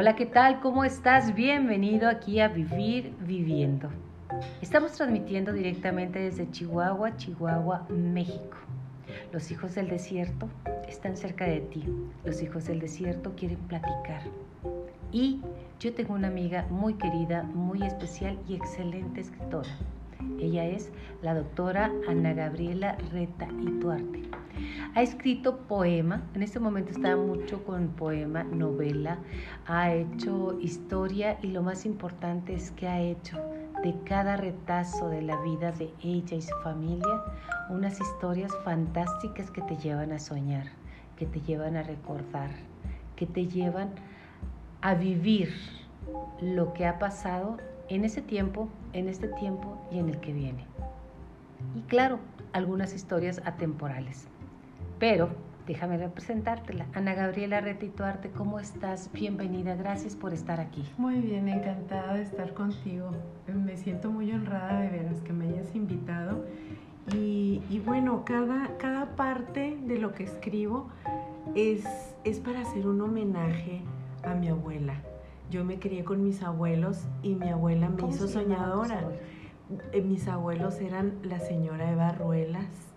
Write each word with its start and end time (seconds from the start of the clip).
Hola, 0.00 0.14
¿qué 0.14 0.26
tal? 0.26 0.60
¿Cómo 0.60 0.84
estás? 0.84 1.34
Bienvenido 1.34 2.08
aquí 2.08 2.38
a 2.38 2.46
Vivir 2.46 3.12
Viviendo. 3.18 3.88
Estamos 4.62 4.92
transmitiendo 4.92 5.52
directamente 5.52 6.20
desde 6.20 6.48
Chihuahua, 6.52 7.16
Chihuahua, 7.16 7.84
México. 7.88 8.58
Los 9.32 9.50
hijos 9.50 9.74
del 9.74 9.88
desierto 9.88 10.48
están 10.86 11.16
cerca 11.16 11.46
de 11.46 11.62
ti. 11.62 11.82
Los 12.24 12.40
hijos 12.42 12.66
del 12.66 12.78
desierto 12.78 13.34
quieren 13.34 13.58
platicar. 13.66 14.22
Y 15.10 15.40
yo 15.80 15.92
tengo 15.92 16.14
una 16.14 16.28
amiga 16.28 16.64
muy 16.70 16.94
querida, 16.94 17.42
muy 17.42 17.82
especial 17.82 18.38
y 18.46 18.54
excelente 18.54 19.22
escritora. 19.22 19.68
Ella 20.40 20.66
es 20.66 20.90
la 21.22 21.34
doctora 21.34 21.92
Ana 22.08 22.32
Gabriela 22.32 22.96
Reta 23.12 23.48
Ituarte. 23.60 24.22
Ha 24.94 25.02
escrito 25.02 25.58
poema, 25.58 26.22
en 26.34 26.42
este 26.42 26.58
momento 26.58 26.92
está 26.92 27.16
mucho 27.16 27.64
con 27.64 27.88
poema, 27.88 28.42
novela, 28.44 29.18
ha 29.66 29.92
hecho 29.92 30.58
historia 30.60 31.38
y 31.42 31.48
lo 31.48 31.62
más 31.62 31.86
importante 31.86 32.54
es 32.54 32.70
que 32.72 32.88
ha 32.88 33.00
hecho 33.00 33.38
de 33.82 33.94
cada 34.04 34.36
retazo 34.36 35.08
de 35.08 35.22
la 35.22 35.40
vida 35.42 35.70
de 35.72 35.92
ella 36.02 36.36
y 36.36 36.42
su 36.42 36.54
familia 36.64 37.22
unas 37.68 38.00
historias 38.00 38.52
fantásticas 38.64 39.50
que 39.50 39.62
te 39.62 39.76
llevan 39.76 40.10
a 40.12 40.18
soñar, 40.18 40.66
que 41.16 41.26
te 41.26 41.40
llevan 41.40 41.76
a 41.76 41.82
recordar, 41.82 42.50
que 43.14 43.26
te 43.26 43.46
llevan 43.46 43.90
a 44.80 44.94
vivir 44.94 45.52
lo 46.40 46.72
que 46.72 46.86
ha 46.86 46.98
pasado 46.98 47.58
en 47.88 48.04
ese 48.04 48.22
tiempo, 48.22 48.68
en 48.92 49.08
este 49.08 49.28
tiempo 49.28 49.78
y 49.90 49.98
en 49.98 50.08
el 50.08 50.20
que 50.20 50.32
viene. 50.32 50.64
Y 51.74 51.80
claro, 51.82 52.18
algunas 52.52 52.94
historias 52.94 53.40
atemporales. 53.44 54.26
Pero 54.98 55.30
déjame 55.66 55.98
representártela. 55.98 56.86
Ana 56.94 57.14
Gabriela 57.14 57.60
Retituarte, 57.60 58.30
¿cómo 58.30 58.58
estás? 58.58 59.10
Bienvenida, 59.12 59.74
gracias 59.74 60.16
por 60.16 60.32
estar 60.32 60.60
aquí. 60.60 60.84
Muy 60.96 61.20
bien, 61.20 61.48
encantada 61.48 62.14
de 62.14 62.22
estar 62.22 62.54
contigo. 62.54 63.10
Me 63.46 63.76
siento 63.76 64.10
muy 64.10 64.32
honrada 64.32 64.80
de 64.80 64.88
veras 64.88 65.20
que 65.22 65.32
me 65.32 65.46
hayas 65.48 65.74
invitado. 65.74 66.44
Y, 67.14 67.62
y 67.70 67.80
bueno, 67.80 68.24
cada, 68.24 68.76
cada 68.78 69.16
parte 69.16 69.78
de 69.86 69.98
lo 69.98 70.12
que 70.12 70.24
escribo 70.24 70.88
es, 71.54 71.84
es 72.24 72.38
para 72.40 72.60
hacer 72.60 72.86
un 72.86 73.00
homenaje 73.00 73.80
a 74.24 74.34
mi 74.34 74.48
abuela. 74.48 74.94
Yo 75.50 75.64
me 75.64 75.78
crié 75.78 76.04
con 76.04 76.22
mis 76.22 76.42
abuelos 76.42 77.04
y 77.22 77.34
mi 77.34 77.48
abuela 77.48 77.88
me 77.88 78.08
hizo 78.08 78.28
soñadora. 78.28 79.08
Eh, 79.92 80.02
mis 80.02 80.28
abuelos 80.28 80.80
eran 80.80 81.18
la 81.22 81.40
señora 81.40 81.90
Eva 81.90 82.12
Ruelas 82.12 82.88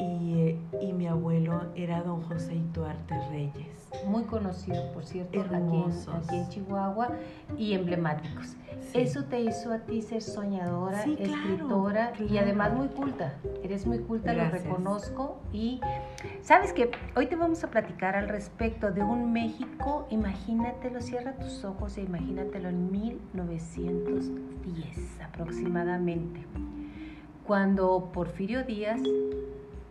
y, 0.00 0.56
y, 0.80 0.92
mi 0.92 1.06
abuelo 1.06 1.66
era 1.74 2.02
don 2.02 2.22
José 2.22 2.54
Ituarte 2.54 3.14
Reyes. 3.30 3.90
Muy 4.06 4.24
conocido, 4.24 4.92
por 4.92 5.04
cierto, 5.04 5.40
aquí 5.40 5.54
en, 5.54 5.92
aquí 6.14 6.36
en, 6.36 6.48
Chihuahua 6.48 7.10
y 7.56 7.74
emblemáticos. 7.74 8.56
Eso 8.92 9.24
te 9.24 9.40
hizo 9.40 9.72
a 9.72 9.78
ti 9.80 10.02
ser 10.02 10.22
soñadora, 10.22 11.04
escritora 11.04 12.12
y 12.18 12.38
además 12.38 12.74
muy 12.74 12.88
culta. 12.88 13.34
Eres 13.62 13.86
muy 13.86 14.00
culta, 14.00 14.32
lo 14.32 14.48
reconozco. 14.50 15.40
Y 15.52 15.80
sabes 16.42 16.72
que 16.72 16.90
hoy 17.16 17.26
te 17.26 17.36
vamos 17.36 17.62
a 17.64 17.70
platicar 17.70 18.16
al 18.16 18.28
respecto 18.28 18.90
de 18.90 19.02
un 19.02 19.32
México, 19.32 20.06
imagínatelo, 20.10 21.00
cierra 21.00 21.34
tus 21.34 21.64
ojos 21.64 21.96
e 21.98 22.02
imagínatelo 22.02 22.68
en 22.68 22.90
1910 22.90 25.20
aproximadamente, 25.20 26.44
cuando 27.46 28.10
Porfirio 28.12 28.64
Díaz 28.64 29.00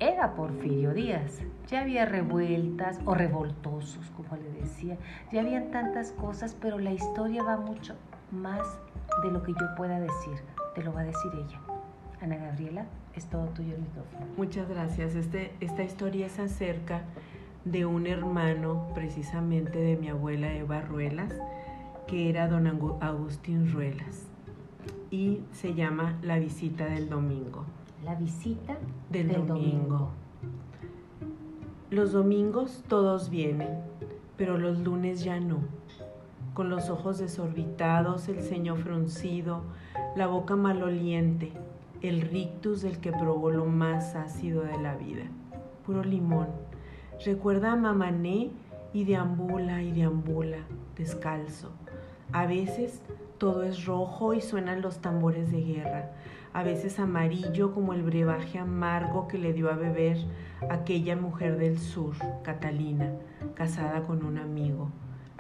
era 0.10 0.36
Porfirio 0.36 0.94
Díaz. 0.94 1.42
Ya 1.68 1.82
había 1.82 2.06
revueltas 2.06 3.00
o 3.06 3.16
revoltosos, 3.16 4.12
como 4.12 4.36
le 4.36 4.52
decía. 4.62 4.98
Ya 5.32 5.42
habían 5.42 5.72
tantas 5.72 6.12
cosas, 6.12 6.56
pero 6.60 6.78
la 6.78 6.92
historia 6.92 7.44
va 7.44 7.58
mucho 7.58 7.96
más 8.32 8.80
de 9.24 9.32
lo 9.32 9.44
que 9.44 9.54
yo 9.54 9.76
pueda 9.78 10.00
decir. 10.00 10.36
Te 10.76 10.84
lo 10.84 10.94
va 10.94 11.02
a 11.02 11.06
decir 11.06 11.32
ella. 11.34 11.60
Ana 12.22 12.38
Gabriela, 12.38 12.86
es 13.16 13.26
todo 13.28 13.46
tuyo 13.50 13.76
el 13.76 13.82
micrófono. 13.82 14.26
Muchas 14.38 14.68
gracias. 14.68 15.16
Este, 15.16 15.54
esta 15.60 15.84
historia 15.84 16.26
es 16.26 16.40
acerca 16.40 17.04
de 17.64 17.86
un 17.86 18.08
hermano 18.08 18.90
precisamente 18.94 19.80
de 19.80 19.96
mi 19.96 20.10
abuela 20.10 20.54
Eva 20.54 20.82
Ruelas, 20.82 21.34
que 22.08 22.30
era 22.30 22.48
don 22.48 22.68
Agustín 23.02 23.72
Ruelas. 23.72 24.28
Y 25.12 25.44
se 25.52 25.76
llama 25.76 26.18
La 26.22 26.40
visita 26.40 26.86
del 26.86 27.08
domingo. 27.08 27.66
La 28.06 28.16
visita 28.16 28.78
del, 29.10 29.48
domingo. 29.48 30.10
Los 31.90 32.12
domingos 32.12 32.84
todos 32.90 33.30
vienen, 33.30 33.80
pero 34.36 34.58
los 34.58 34.80
lunes 34.80 35.24
ya 35.24 35.40
no. 35.40 35.60
Con 36.54 36.70
los 36.70 36.90
ojos 36.90 37.20
desorbitados, 37.20 38.28
el 38.28 38.42
ceño 38.42 38.76
fruncido, 38.76 39.62
la 40.18 40.28
boca 40.28 40.58
maloliente, 40.58 41.54
el 42.02 42.22
rictus 42.22 42.82
del 42.82 43.00
que 43.00 43.14
probó 43.14 43.52
lo 43.52 43.66
más 43.66 44.16
ácido 44.16 44.64
de 44.64 44.78
la 44.80 44.96
vida. 44.96 45.24
Puro 45.86 46.04
limón. 46.04 46.48
Recuerda 47.24 47.72
a 47.72 47.78
Mamané 47.78 48.52
y 48.92 49.06
deambula 49.06 49.82
y 49.82 49.94
deambula, 49.94 50.58
descalzo. 50.98 51.70
A 52.34 52.48
veces 52.48 53.02
todo 53.38 53.64
es 53.64 53.86
rojo 53.86 54.34
y 54.34 54.42
suenan 54.42 54.82
los 54.82 55.00
tambores 55.00 55.54
de 55.54 55.62
guerra 55.62 56.12
a 56.54 56.64
veces 56.64 57.00
amarillo 57.00 57.74
como 57.74 57.94
el 57.94 58.04
brebaje 58.04 58.60
amargo 58.60 59.28
que 59.28 59.40
le 59.40 59.54
dio 59.54 59.72
a 59.72 59.76
beber 59.76 60.18
aquella 60.70 61.16
mujer 61.16 61.58
del 61.58 61.80
sur, 61.80 62.16
Catalina, 62.44 63.12
casada 63.56 64.04
con 64.04 64.24
un 64.24 64.38
amigo. 64.38 64.90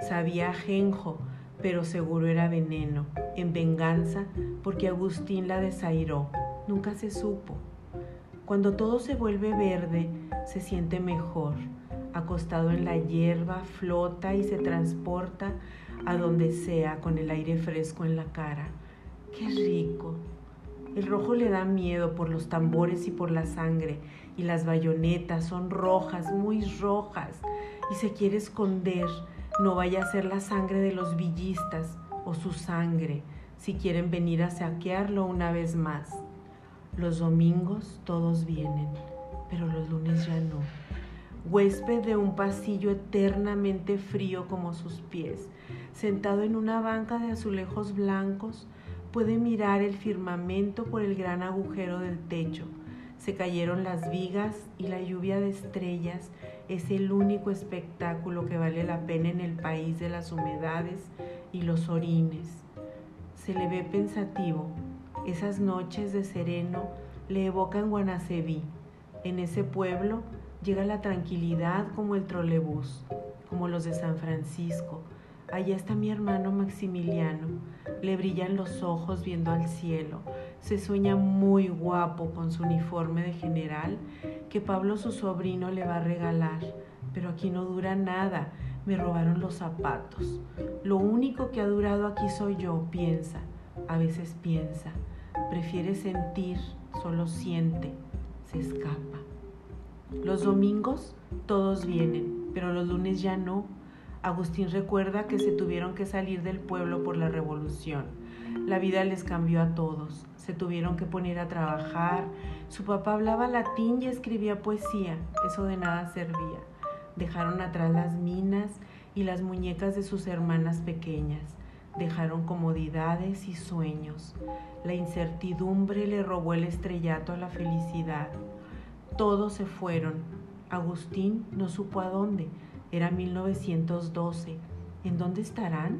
Sabía 0.01 0.49
ajenjo, 0.49 1.19
pero 1.61 1.85
seguro 1.85 2.27
era 2.27 2.49
veneno, 2.49 3.05
en 3.35 3.53
venganza 3.53 4.25
porque 4.63 4.87
Agustín 4.87 5.47
la 5.47 5.61
desairó. 5.61 6.29
Nunca 6.67 6.95
se 6.95 7.11
supo. 7.11 7.55
Cuando 8.45 8.73
todo 8.73 8.99
se 8.99 9.15
vuelve 9.15 9.55
verde, 9.55 10.09
se 10.45 10.61
siente 10.61 10.99
mejor. 10.99 11.53
Acostado 12.13 12.71
en 12.71 12.85
la 12.85 12.97
hierba, 12.97 13.63
flota 13.63 14.33
y 14.33 14.43
se 14.43 14.57
transporta 14.57 15.53
a 16.05 16.17
donde 16.17 16.51
sea 16.51 16.99
con 16.99 17.17
el 17.17 17.29
aire 17.29 17.57
fresco 17.57 18.03
en 18.03 18.15
la 18.15 18.25
cara. 18.25 18.67
Qué 19.37 19.47
rico, 19.47 20.15
el 20.95 21.07
rojo 21.07 21.33
le 21.33 21.49
da 21.49 21.65
miedo 21.65 22.15
por 22.15 22.29
los 22.29 22.49
tambores 22.49 23.07
y 23.07 23.11
por 23.11 23.31
la 23.31 23.45
sangre, 23.45 23.99
y 24.37 24.43
las 24.43 24.65
bayonetas 24.65 25.45
son 25.45 25.69
rojas, 25.69 26.31
muy 26.31 26.63
rojas, 26.79 27.41
y 27.91 27.95
se 27.95 28.13
quiere 28.13 28.37
esconder, 28.37 29.07
no 29.61 29.75
vaya 29.75 30.01
a 30.01 30.11
ser 30.11 30.25
la 30.25 30.39
sangre 30.39 30.79
de 30.79 30.93
los 30.93 31.15
villistas 31.15 31.97
o 32.25 32.33
su 32.33 32.53
sangre, 32.53 33.23
si 33.57 33.75
quieren 33.75 34.11
venir 34.11 34.43
a 34.43 34.51
saquearlo 34.51 35.25
una 35.25 35.51
vez 35.51 35.75
más. 35.75 36.09
Los 36.97 37.19
domingos 37.19 37.99
todos 38.03 38.45
vienen, 38.45 38.89
pero 39.49 39.65
los 39.67 39.89
lunes 39.89 40.27
ya 40.27 40.39
no. 40.39 40.57
Huésped 41.49 42.03
de 42.03 42.15
un 42.15 42.35
pasillo 42.35 42.91
eternamente 42.91 43.97
frío 43.97 44.47
como 44.47 44.73
sus 44.73 45.01
pies, 45.01 45.49
sentado 45.91 46.43
en 46.43 46.55
una 46.55 46.81
banca 46.81 47.17
de 47.17 47.31
azulejos 47.31 47.95
blancos, 47.95 48.67
puede 49.13 49.37
mirar 49.37 49.83
el 49.83 49.93
firmamento 49.93 50.85
por 50.85 51.03
el 51.03 51.13
gran 51.13 51.43
agujero 51.43 51.99
del 51.99 52.17
techo. 52.17 52.65
Se 53.19 53.35
cayeron 53.35 53.83
las 53.83 54.09
vigas 54.09 54.55
y 54.79 54.87
la 54.87 55.01
lluvia 55.01 55.39
de 55.39 55.49
estrellas 55.49 56.31
es 56.67 56.89
el 56.89 57.11
único 57.11 57.51
espectáculo 57.51 58.47
que 58.47 58.57
vale 58.57 58.83
la 58.83 59.05
pena 59.05 59.29
en 59.29 59.39
el 59.39 59.53
país 59.53 59.99
de 59.99 60.09
las 60.09 60.31
humedades 60.31 61.11
y 61.51 61.61
los 61.61 61.89
orines. 61.89 62.63
Se 63.35 63.53
le 63.53 63.69
ve 63.69 63.83
pensativo. 63.83 64.71
Esas 65.27 65.59
noches 65.59 66.11
de 66.11 66.23
sereno 66.23 66.89
le 67.29 67.45
evocan 67.45 67.91
Guanacebí. 67.91 68.63
En 69.23 69.37
ese 69.37 69.63
pueblo 69.63 70.23
llega 70.63 70.83
la 70.85 71.01
tranquilidad 71.01 71.85
como 71.95 72.15
el 72.15 72.25
trolebús, 72.25 73.05
como 73.47 73.67
los 73.67 73.83
de 73.83 73.93
San 73.93 74.17
Francisco, 74.17 75.03
Allá 75.53 75.75
está 75.75 75.93
mi 75.93 76.09
hermano 76.09 76.51
Maximiliano. 76.51 77.47
Le 78.01 78.17
brillan 78.17 78.55
los 78.55 78.81
ojos 78.81 79.23
viendo 79.23 79.51
al 79.51 79.67
cielo. 79.67 80.21
Se 80.61 80.79
sueña 80.79 81.15
muy 81.15 81.67
guapo 81.67 82.31
con 82.31 82.51
su 82.51 82.63
uniforme 82.63 83.21
de 83.21 83.33
general 83.33 83.99
que 84.49 84.61
Pablo 84.61 84.97
su 84.97 85.11
sobrino 85.11 85.69
le 85.69 85.85
va 85.85 85.97
a 85.97 86.03
regalar. 86.03 86.59
Pero 87.13 87.29
aquí 87.29 87.51
no 87.51 87.65
dura 87.65 87.95
nada. 87.95 88.51
Me 88.87 88.97
robaron 88.97 89.41
los 89.41 89.53
zapatos. 89.53 90.41
Lo 90.83 90.97
único 90.97 91.51
que 91.51 91.61
ha 91.61 91.67
durado 91.67 92.07
aquí 92.07 92.27
soy 92.29 92.55
yo, 92.55 92.87
piensa. 92.89 93.37
A 93.87 93.99
veces 93.99 94.35
piensa. 94.41 94.89
Prefiere 95.51 95.93
sentir, 95.93 96.57
solo 97.03 97.27
siente. 97.27 97.93
Se 98.45 98.57
escapa. 98.57 99.19
Los 100.23 100.45
domingos 100.45 101.15
todos 101.45 101.85
vienen, 101.85 102.49
pero 102.55 102.73
los 102.73 102.87
lunes 102.87 103.21
ya 103.21 103.37
no 103.37 103.65
Agustín 104.23 104.71
recuerda 104.71 105.27
que 105.27 105.37
se 105.37 105.51
tuvieron 105.51 105.95
que 105.95 106.05
salir 106.05 106.43
del 106.43 106.57
pueblo 106.57 107.03
por 107.03 107.17
la 107.17 107.27
revolución. 107.27 108.05
La 108.65 108.79
vida 108.79 109.03
les 109.03 109.25
cambió 109.25 109.61
a 109.61 109.75
todos. 109.75 110.25
Se 110.37 110.53
tuvieron 110.53 110.95
que 110.95 111.05
poner 111.05 111.39
a 111.39 111.49
trabajar. 111.49 112.23
Su 112.69 112.85
papá 112.85 113.15
hablaba 113.15 113.49
latín 113.49 114.01
y 114.01 114.07
escribía 114.07 114.61
poesía. 114.61 115.17
Eso 115.45 115.65
de 115.65 115.75
nada 115.75 116.07
servía. 116.07 116.59
Dejaron 117.17 117.59
atrás 117.59 117.91
las 117.91 118.13
minas 118.13 118.71
y 119.13 119.23
las 119.23 119.41
muñecas 119.41 119.93
de 119.93 120.03
sus 120.03 120.25
hermanas 120.25 120.79
pequeñas. 120.79 121.57
Dejaron 121.97 122.45
comodidades 122.45 123.49
y 123.49 123.55
sueños. 123.55 124.35
La 124.85 124.93
incertidumbre 124.93 126.07
le 126.07 126.23
robó 126.23 126.53
el 126.53 126.63
estrellato 126.63 127.33
a 127.33 127.37
la 127.37 127.49
felicidad. 127.49 128.29
Todos 129.17 129.51
se 129.51 129.65
fueron. 129.65 130.23
Agustín 130.69 131.45
no 131.51 131.67
supo 131.67 131.99
a 131.99 132.09
dónde. 132.09 132.47
Era 132.93 133.09
1912. 133.09 134.55
¿En 135.03 135.17
dónde 135.17 135.41
estarán? 135.41 135.97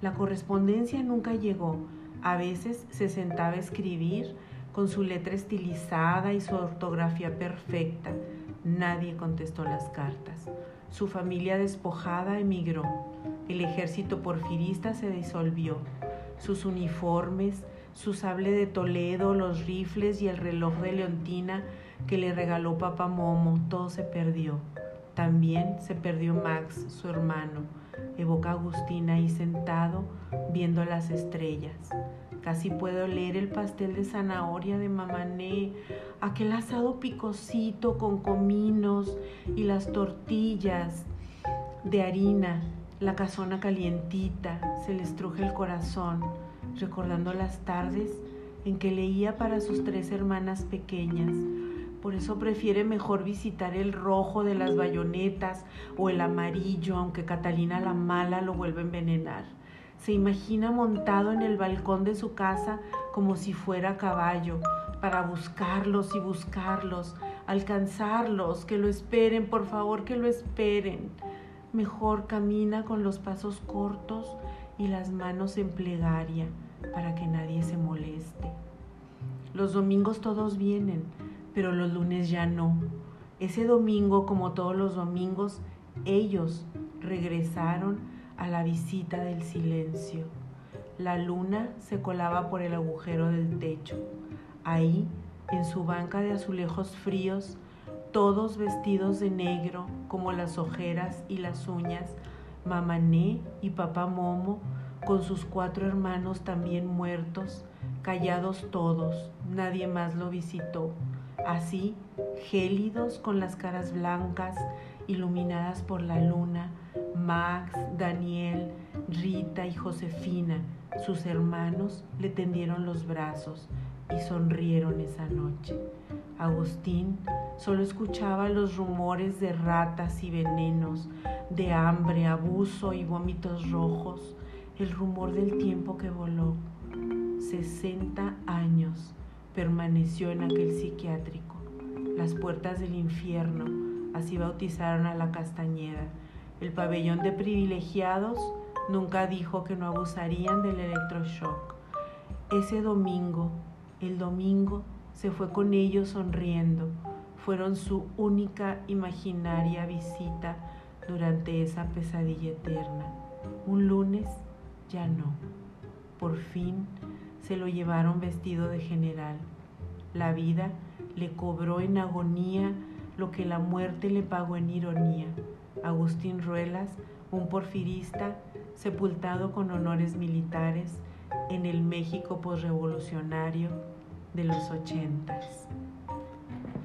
La 0.00 0.14
correspondencia 0.14 1.02
nunca 1.02 1.34
llegó. 1.34 1.78
A 2.22 2.36
veces 2.36 2.86
se 2.90 3.08
sentaba 3.08 3.56
a 3.56 3.58
escribir 3.58 4.36
con 4.72 4.86
su 4.86 5.02
letra 5.02 5.34
estilizada 5.34 6.32
y 6.32 6.40
su 6.40 6.54
ortografía 6.54 7.36
perfecta. 7.36 8.12
Nadie 8.62 9.16
contestó 9.16 9.64
las 9.64 9.88
cartas. 9.88 10.48
Su 10.92 11.08
familia 11.08 11.58
despojada 11.58 12.38
emigró. 12.38 12.84
El 13.48 13.60
ejército 13.60 14.22
porfirista 14.22 14.94
se 14.94 15.10
disolvió. 15.10 15.78
Sus 16.38 16.64
uniformes, 16.64 17.64
su 17.94 18.14
sable 18.14 18.52
de 18.52 18.68
Toledo, 18.68 19.34
los 19.34 19.66
rifles 19.66 20.22
y 20.22 20.28
el 20.28 20.36
reloj 20.36 20.74
de 20.76 20.92
Leontina 20.92 21.64
que 22.06 22.16
le 22.16 22.32
regaló 22.32 22.78
papá 22.78 23.08
Momo, 23.08 23.58
todo 23.68 23.90
se 23.90 24.04
perdió. 24.04 24.60
También 25.18 25.78
se 25.80 25.96
perdió 25.96 26.32
Max, 26.32 26.86
su 26.86 27.08
hermano. 27.08 27.62
Evoca 28.16 28.50
a 28.50 28.52
Agustín 28.52 29.10
ahí 29.10 29.28
sentado 29.28 30.04
viendo 30.52 30.84
las 30.84 31.10
estrellas. 31.10 31.90
Casi 32.40 32.70
puedo 32.70 33.08
leer 33.08 33.36
el 33.36 33.48
pastel 33.48 33.96
de 33.96 34.04
zanahoria 34.04 34.78
de 34.78 34.88
Mamané, 34.88 35.72
aquel 36.20 36.52
asado 36.52 37.00
picosito 37.00 37.98
con 37.98 38.18
cominos 38.18 39.18
y 39.56 39.64
las 39.64 39.90
tortillas 39.90 41.04
de 41.82 42.02
harina, 42.02 42.62
la 43.00 43.16
casona 43.16 43.58
calientita, 43.58 44.60
se 44.86 44.94
le 44.94 45.02
estruje 45.02 45.44
el 45.44 45.52
corazón, 45.52 46.20
recordando 46.78 47.34
las 47.34 47.58
tardes 47.64 48.12
en 48.64 48.78
que 48.78 48.92
leía 48.92 49.36
para 49.36 49.60
sus 49.60 49.82
tres 49.82 50.12
hermanas 50.12 50.62
pequeñas. 50.62 51.34
Por 52.02 52.14
eso 52.14 52.38
prefiere 52.38 52.84
mejor 52.84 53.24
visitar 53.24 53.74
el 53.74 53.92
rojo 53.92 54.44
de 54.44 54.54
las 54.54 54.76
bayonetas 54.76 55.64
o 55.96 56.10
el 56.10 56.20
amarillo, 56.20 56.96
aunque 56.96 57.24
Catalina 57.24 57.80
la 57.80 57.94
mala 57.94 58.40
lo 58.40 58.54
vuelve 58.54 58.80
a 58.80 58.84
envenenar. 58.84 59.44
Se 59.98 60.12
imagina 60.12 60.70
montado 60.70 61.32
en 61.32 61.42
el 61.42 61.56
balcón 61.56 62.04
de 62.04 62.14
su 62.14 62.34
casa 62.34 62.78
como 63.12 63.34
si 63.34 63.52
fuera 63.52 63.96
caballo, 63.96 64.60
para 65.00 65.22
buscarlos 65.22 66.14
y 66.14 66.20
buscarlos, 66.20 67.16
alcanzarlos, 67.46 68.64
que 68.64 68.78
lo 68.78 68.88
esperen, 68.88 69.46
por 69.46 69.66
favor, 69.66 70.04
que 70.04 70.16
lo 70.16 70.26
esperen. 70.28 71.10
Mejor 71.72 72.26
camina 72.26 72.84
con 72.84 73.02
los 73.02 73.18
pasos 73.18 73.60
cortos 73.66 74.36
y 74.78 74.88
las 74.88 75.10
manos 75.10 75.56
en 75.56 75.70
plegaria 75.70 76.46
para 76.94 77.14
que 77.14 77.26
nadie 77.26 77.62
se 77.62 77.76
moleste. 77.76 78.52
Los 79.54 79.72
domingos 79.72 80.20
todos 80.20 80.58
vienen, 80.58 81.04
pero 81.58 81.72
los 81.72 81.92
lunes 81.92 82.30
ya 82.30 82.46
no. 82.46 82.78
Ese 83.40 83.64
domingo, 83.64 84.26
como 84.26 84.52
todos 84.52 84.76
los 84.76 84.94
domingos, 84.94 85.60
ellos 86.04 86.64
regresaron 87.00 87.98
a 88.36 88.46
la 88.46 88.62
visita 88.62 89.24
del 89.24 89.42
silencio. 89.42 90.26
La 90.98 91.18
luna 91.18 91.70
se 91.80 92.00
colaba 92.00 92.48
por 92.48 92.62
el 92.62 92.74
agujero 92.74 93.32
del 93.32 93.58
techo. 93.58 93.96
Ahí, 94.62 95.08
en 95.50 95.64
su 95.64 95.82
banca 95.82 96.20
de 96.20 96.30
azulejos 96.30 96.96
fríos, 96.96 97.58
todos 98.12 98.56
vestidos 98.56 99.18
de 99.18 99.30
negro 99.30 99.86
como 100.06 100.30
las 100.30 100.58
ojeras 100.58 101.24
y 101.28 101.38
las 101.38 101.66
uñas, 101.66 102.14
Mamané 102.66 103.40
y 103.62 103.70
Papá 103.70 104.06
Momo, 104.06 104.60
con 105.04 105.24
sus 105.24 105.44
cuatro 105.44 105.88
hermanos 105.88 106.42
también 106.42 106.86
muertos, 106.86 107.64
callados 108.02 108.64
todos, 108.70 109.32
nadie 109.50 109.88
más 109.88 110.14
lo 110.14 110.30
visitó. 110.30 110.92
Así, 111.46 111.94
gélidos 112.42 113.18
con 113.18 113.40
las 113.40 113.56
caras 113.56 113.92
blancas, 113.92 114.56
iluminadas 115.06 115.82
por 115.82 116.02
la 116.02 116.20
luna, 116.20 116.70
Max, 117.14 117.72
Daniel, 117.96 118.72
Rita 119.08 119.66
y 119.66 119.74
Josefina, 119.74 120.58
sus 121.04 121.26
hermanos, 121.26 122.04
le 122.18 122.28
tendieron 122.28 122.84
los 122.86 123.06
brazos 123.06 123.68
y 124.14 124.20
sonrieron 124.20 125.00
esa 125.00 125.26
noche. 125.26 125.78
Agustín 126.38 127.18
solo 127.56 127.82
escuchaba 127.82 128.48
los 128.48 128.76
rumores 128.76 129.40
de 129.40 129.52
ratas 129.52 130.22
y 130.22 130.30
venenos, 130.30 131.08
de 131.50 131.72
hambre, 131.72 132.26
abuso 132.26 132.92
y 132.92 133.04
vómitos 133.04 133.70
rojos, 133.70 134.36
el 134.78 134.90
rumor 134.90 135.32
del 135.32 135.58
tiempo 135.58 135.96
que 135.96 136.10
voló. 136.10 136.54
60 137.38 138.34
años 138.46 139.14
permaneció 139.58 140.30
en 140.30 140.44
aquel 140.44 140.70
psiquiátrico. 140.70 141.56
Las 142.16 142.32
puertas 142.32 142.78
del 142.78 142.94
infierno, 142.94 143.64
así 144.14 144.38
bautizaron 144.38 145.04
a 145.04 145.16
la 145.16 145.32
Castañeda 145.32 146.06
el 146.60 146.72
pabellón 146.72 147.20
de 147.20 147.30
privilegiados 147.30 148.38
nunca 148.88 149.26
dijo 149.28 149.62
que 149.62 149.74
no 149.76 149.86
abusarían 149.86 150.62
del 150.62 150.78
electroshock. 150.78 151.74
Ese 152.52 152.82
domingo, 152.82 153.50
el 154.00 154.18
domingo, 154.18 154.82
se 155.12 155.32
fue 155.32 155.50
con 155.50 155.74
ellos 155.74 156.10
sonriendo. 156.10 156.88
Fueron 157.44 157.74
su 157.74 158.06
única 158.16 158.78
imaginaria 158.88 159.86
visita 159.86 160.56
durante 161.08 161.62
esa 161.62 161.86
pesadilla 161.86 162.50
eterna. 162.50 163.06
Un 163.66 163.86
lunes 163.86 164.26
ya 164.88 165.06
no. 165.06 165.32
Por 166.18 166.36
fin 166.36 166.88
se 167.48 167.56
lo 167.56 167.66
llevaron 167.66 168.20
vestido 168.20 168.68
de 168.68 168.78
general. 168.78 169.36
La 170.12 170.34
vida 170.34 170.70
le 171.16 171.30
cobró 171.30 171.80
en 171.80 171.96
agonía 171.96 172.72
lo 173.16 173.30
que 173.30 173.46
la 173.46 173.58
muerte 173.58 174.10
le 174.10 174.22
pagó 174.22 174.58
en 174.58 174.68
ironía. 174.68 175.26
Agustín 175.82 176.42
Ruelas, 176.42 176.90
un 177.30 177.48
porfirista 177.48 178.36
sepultado 178.74 179.52
con 179.52 179.70
honores 179.70 180.14
militares 180.14 181.00
en 181.48 181.64
el 181.64 181.82
México 181.82 182.42
posrevolucionario 182.42 183.70
de 184.34 184.44
los 184.44 184.70
ochentas. 184.70 185.66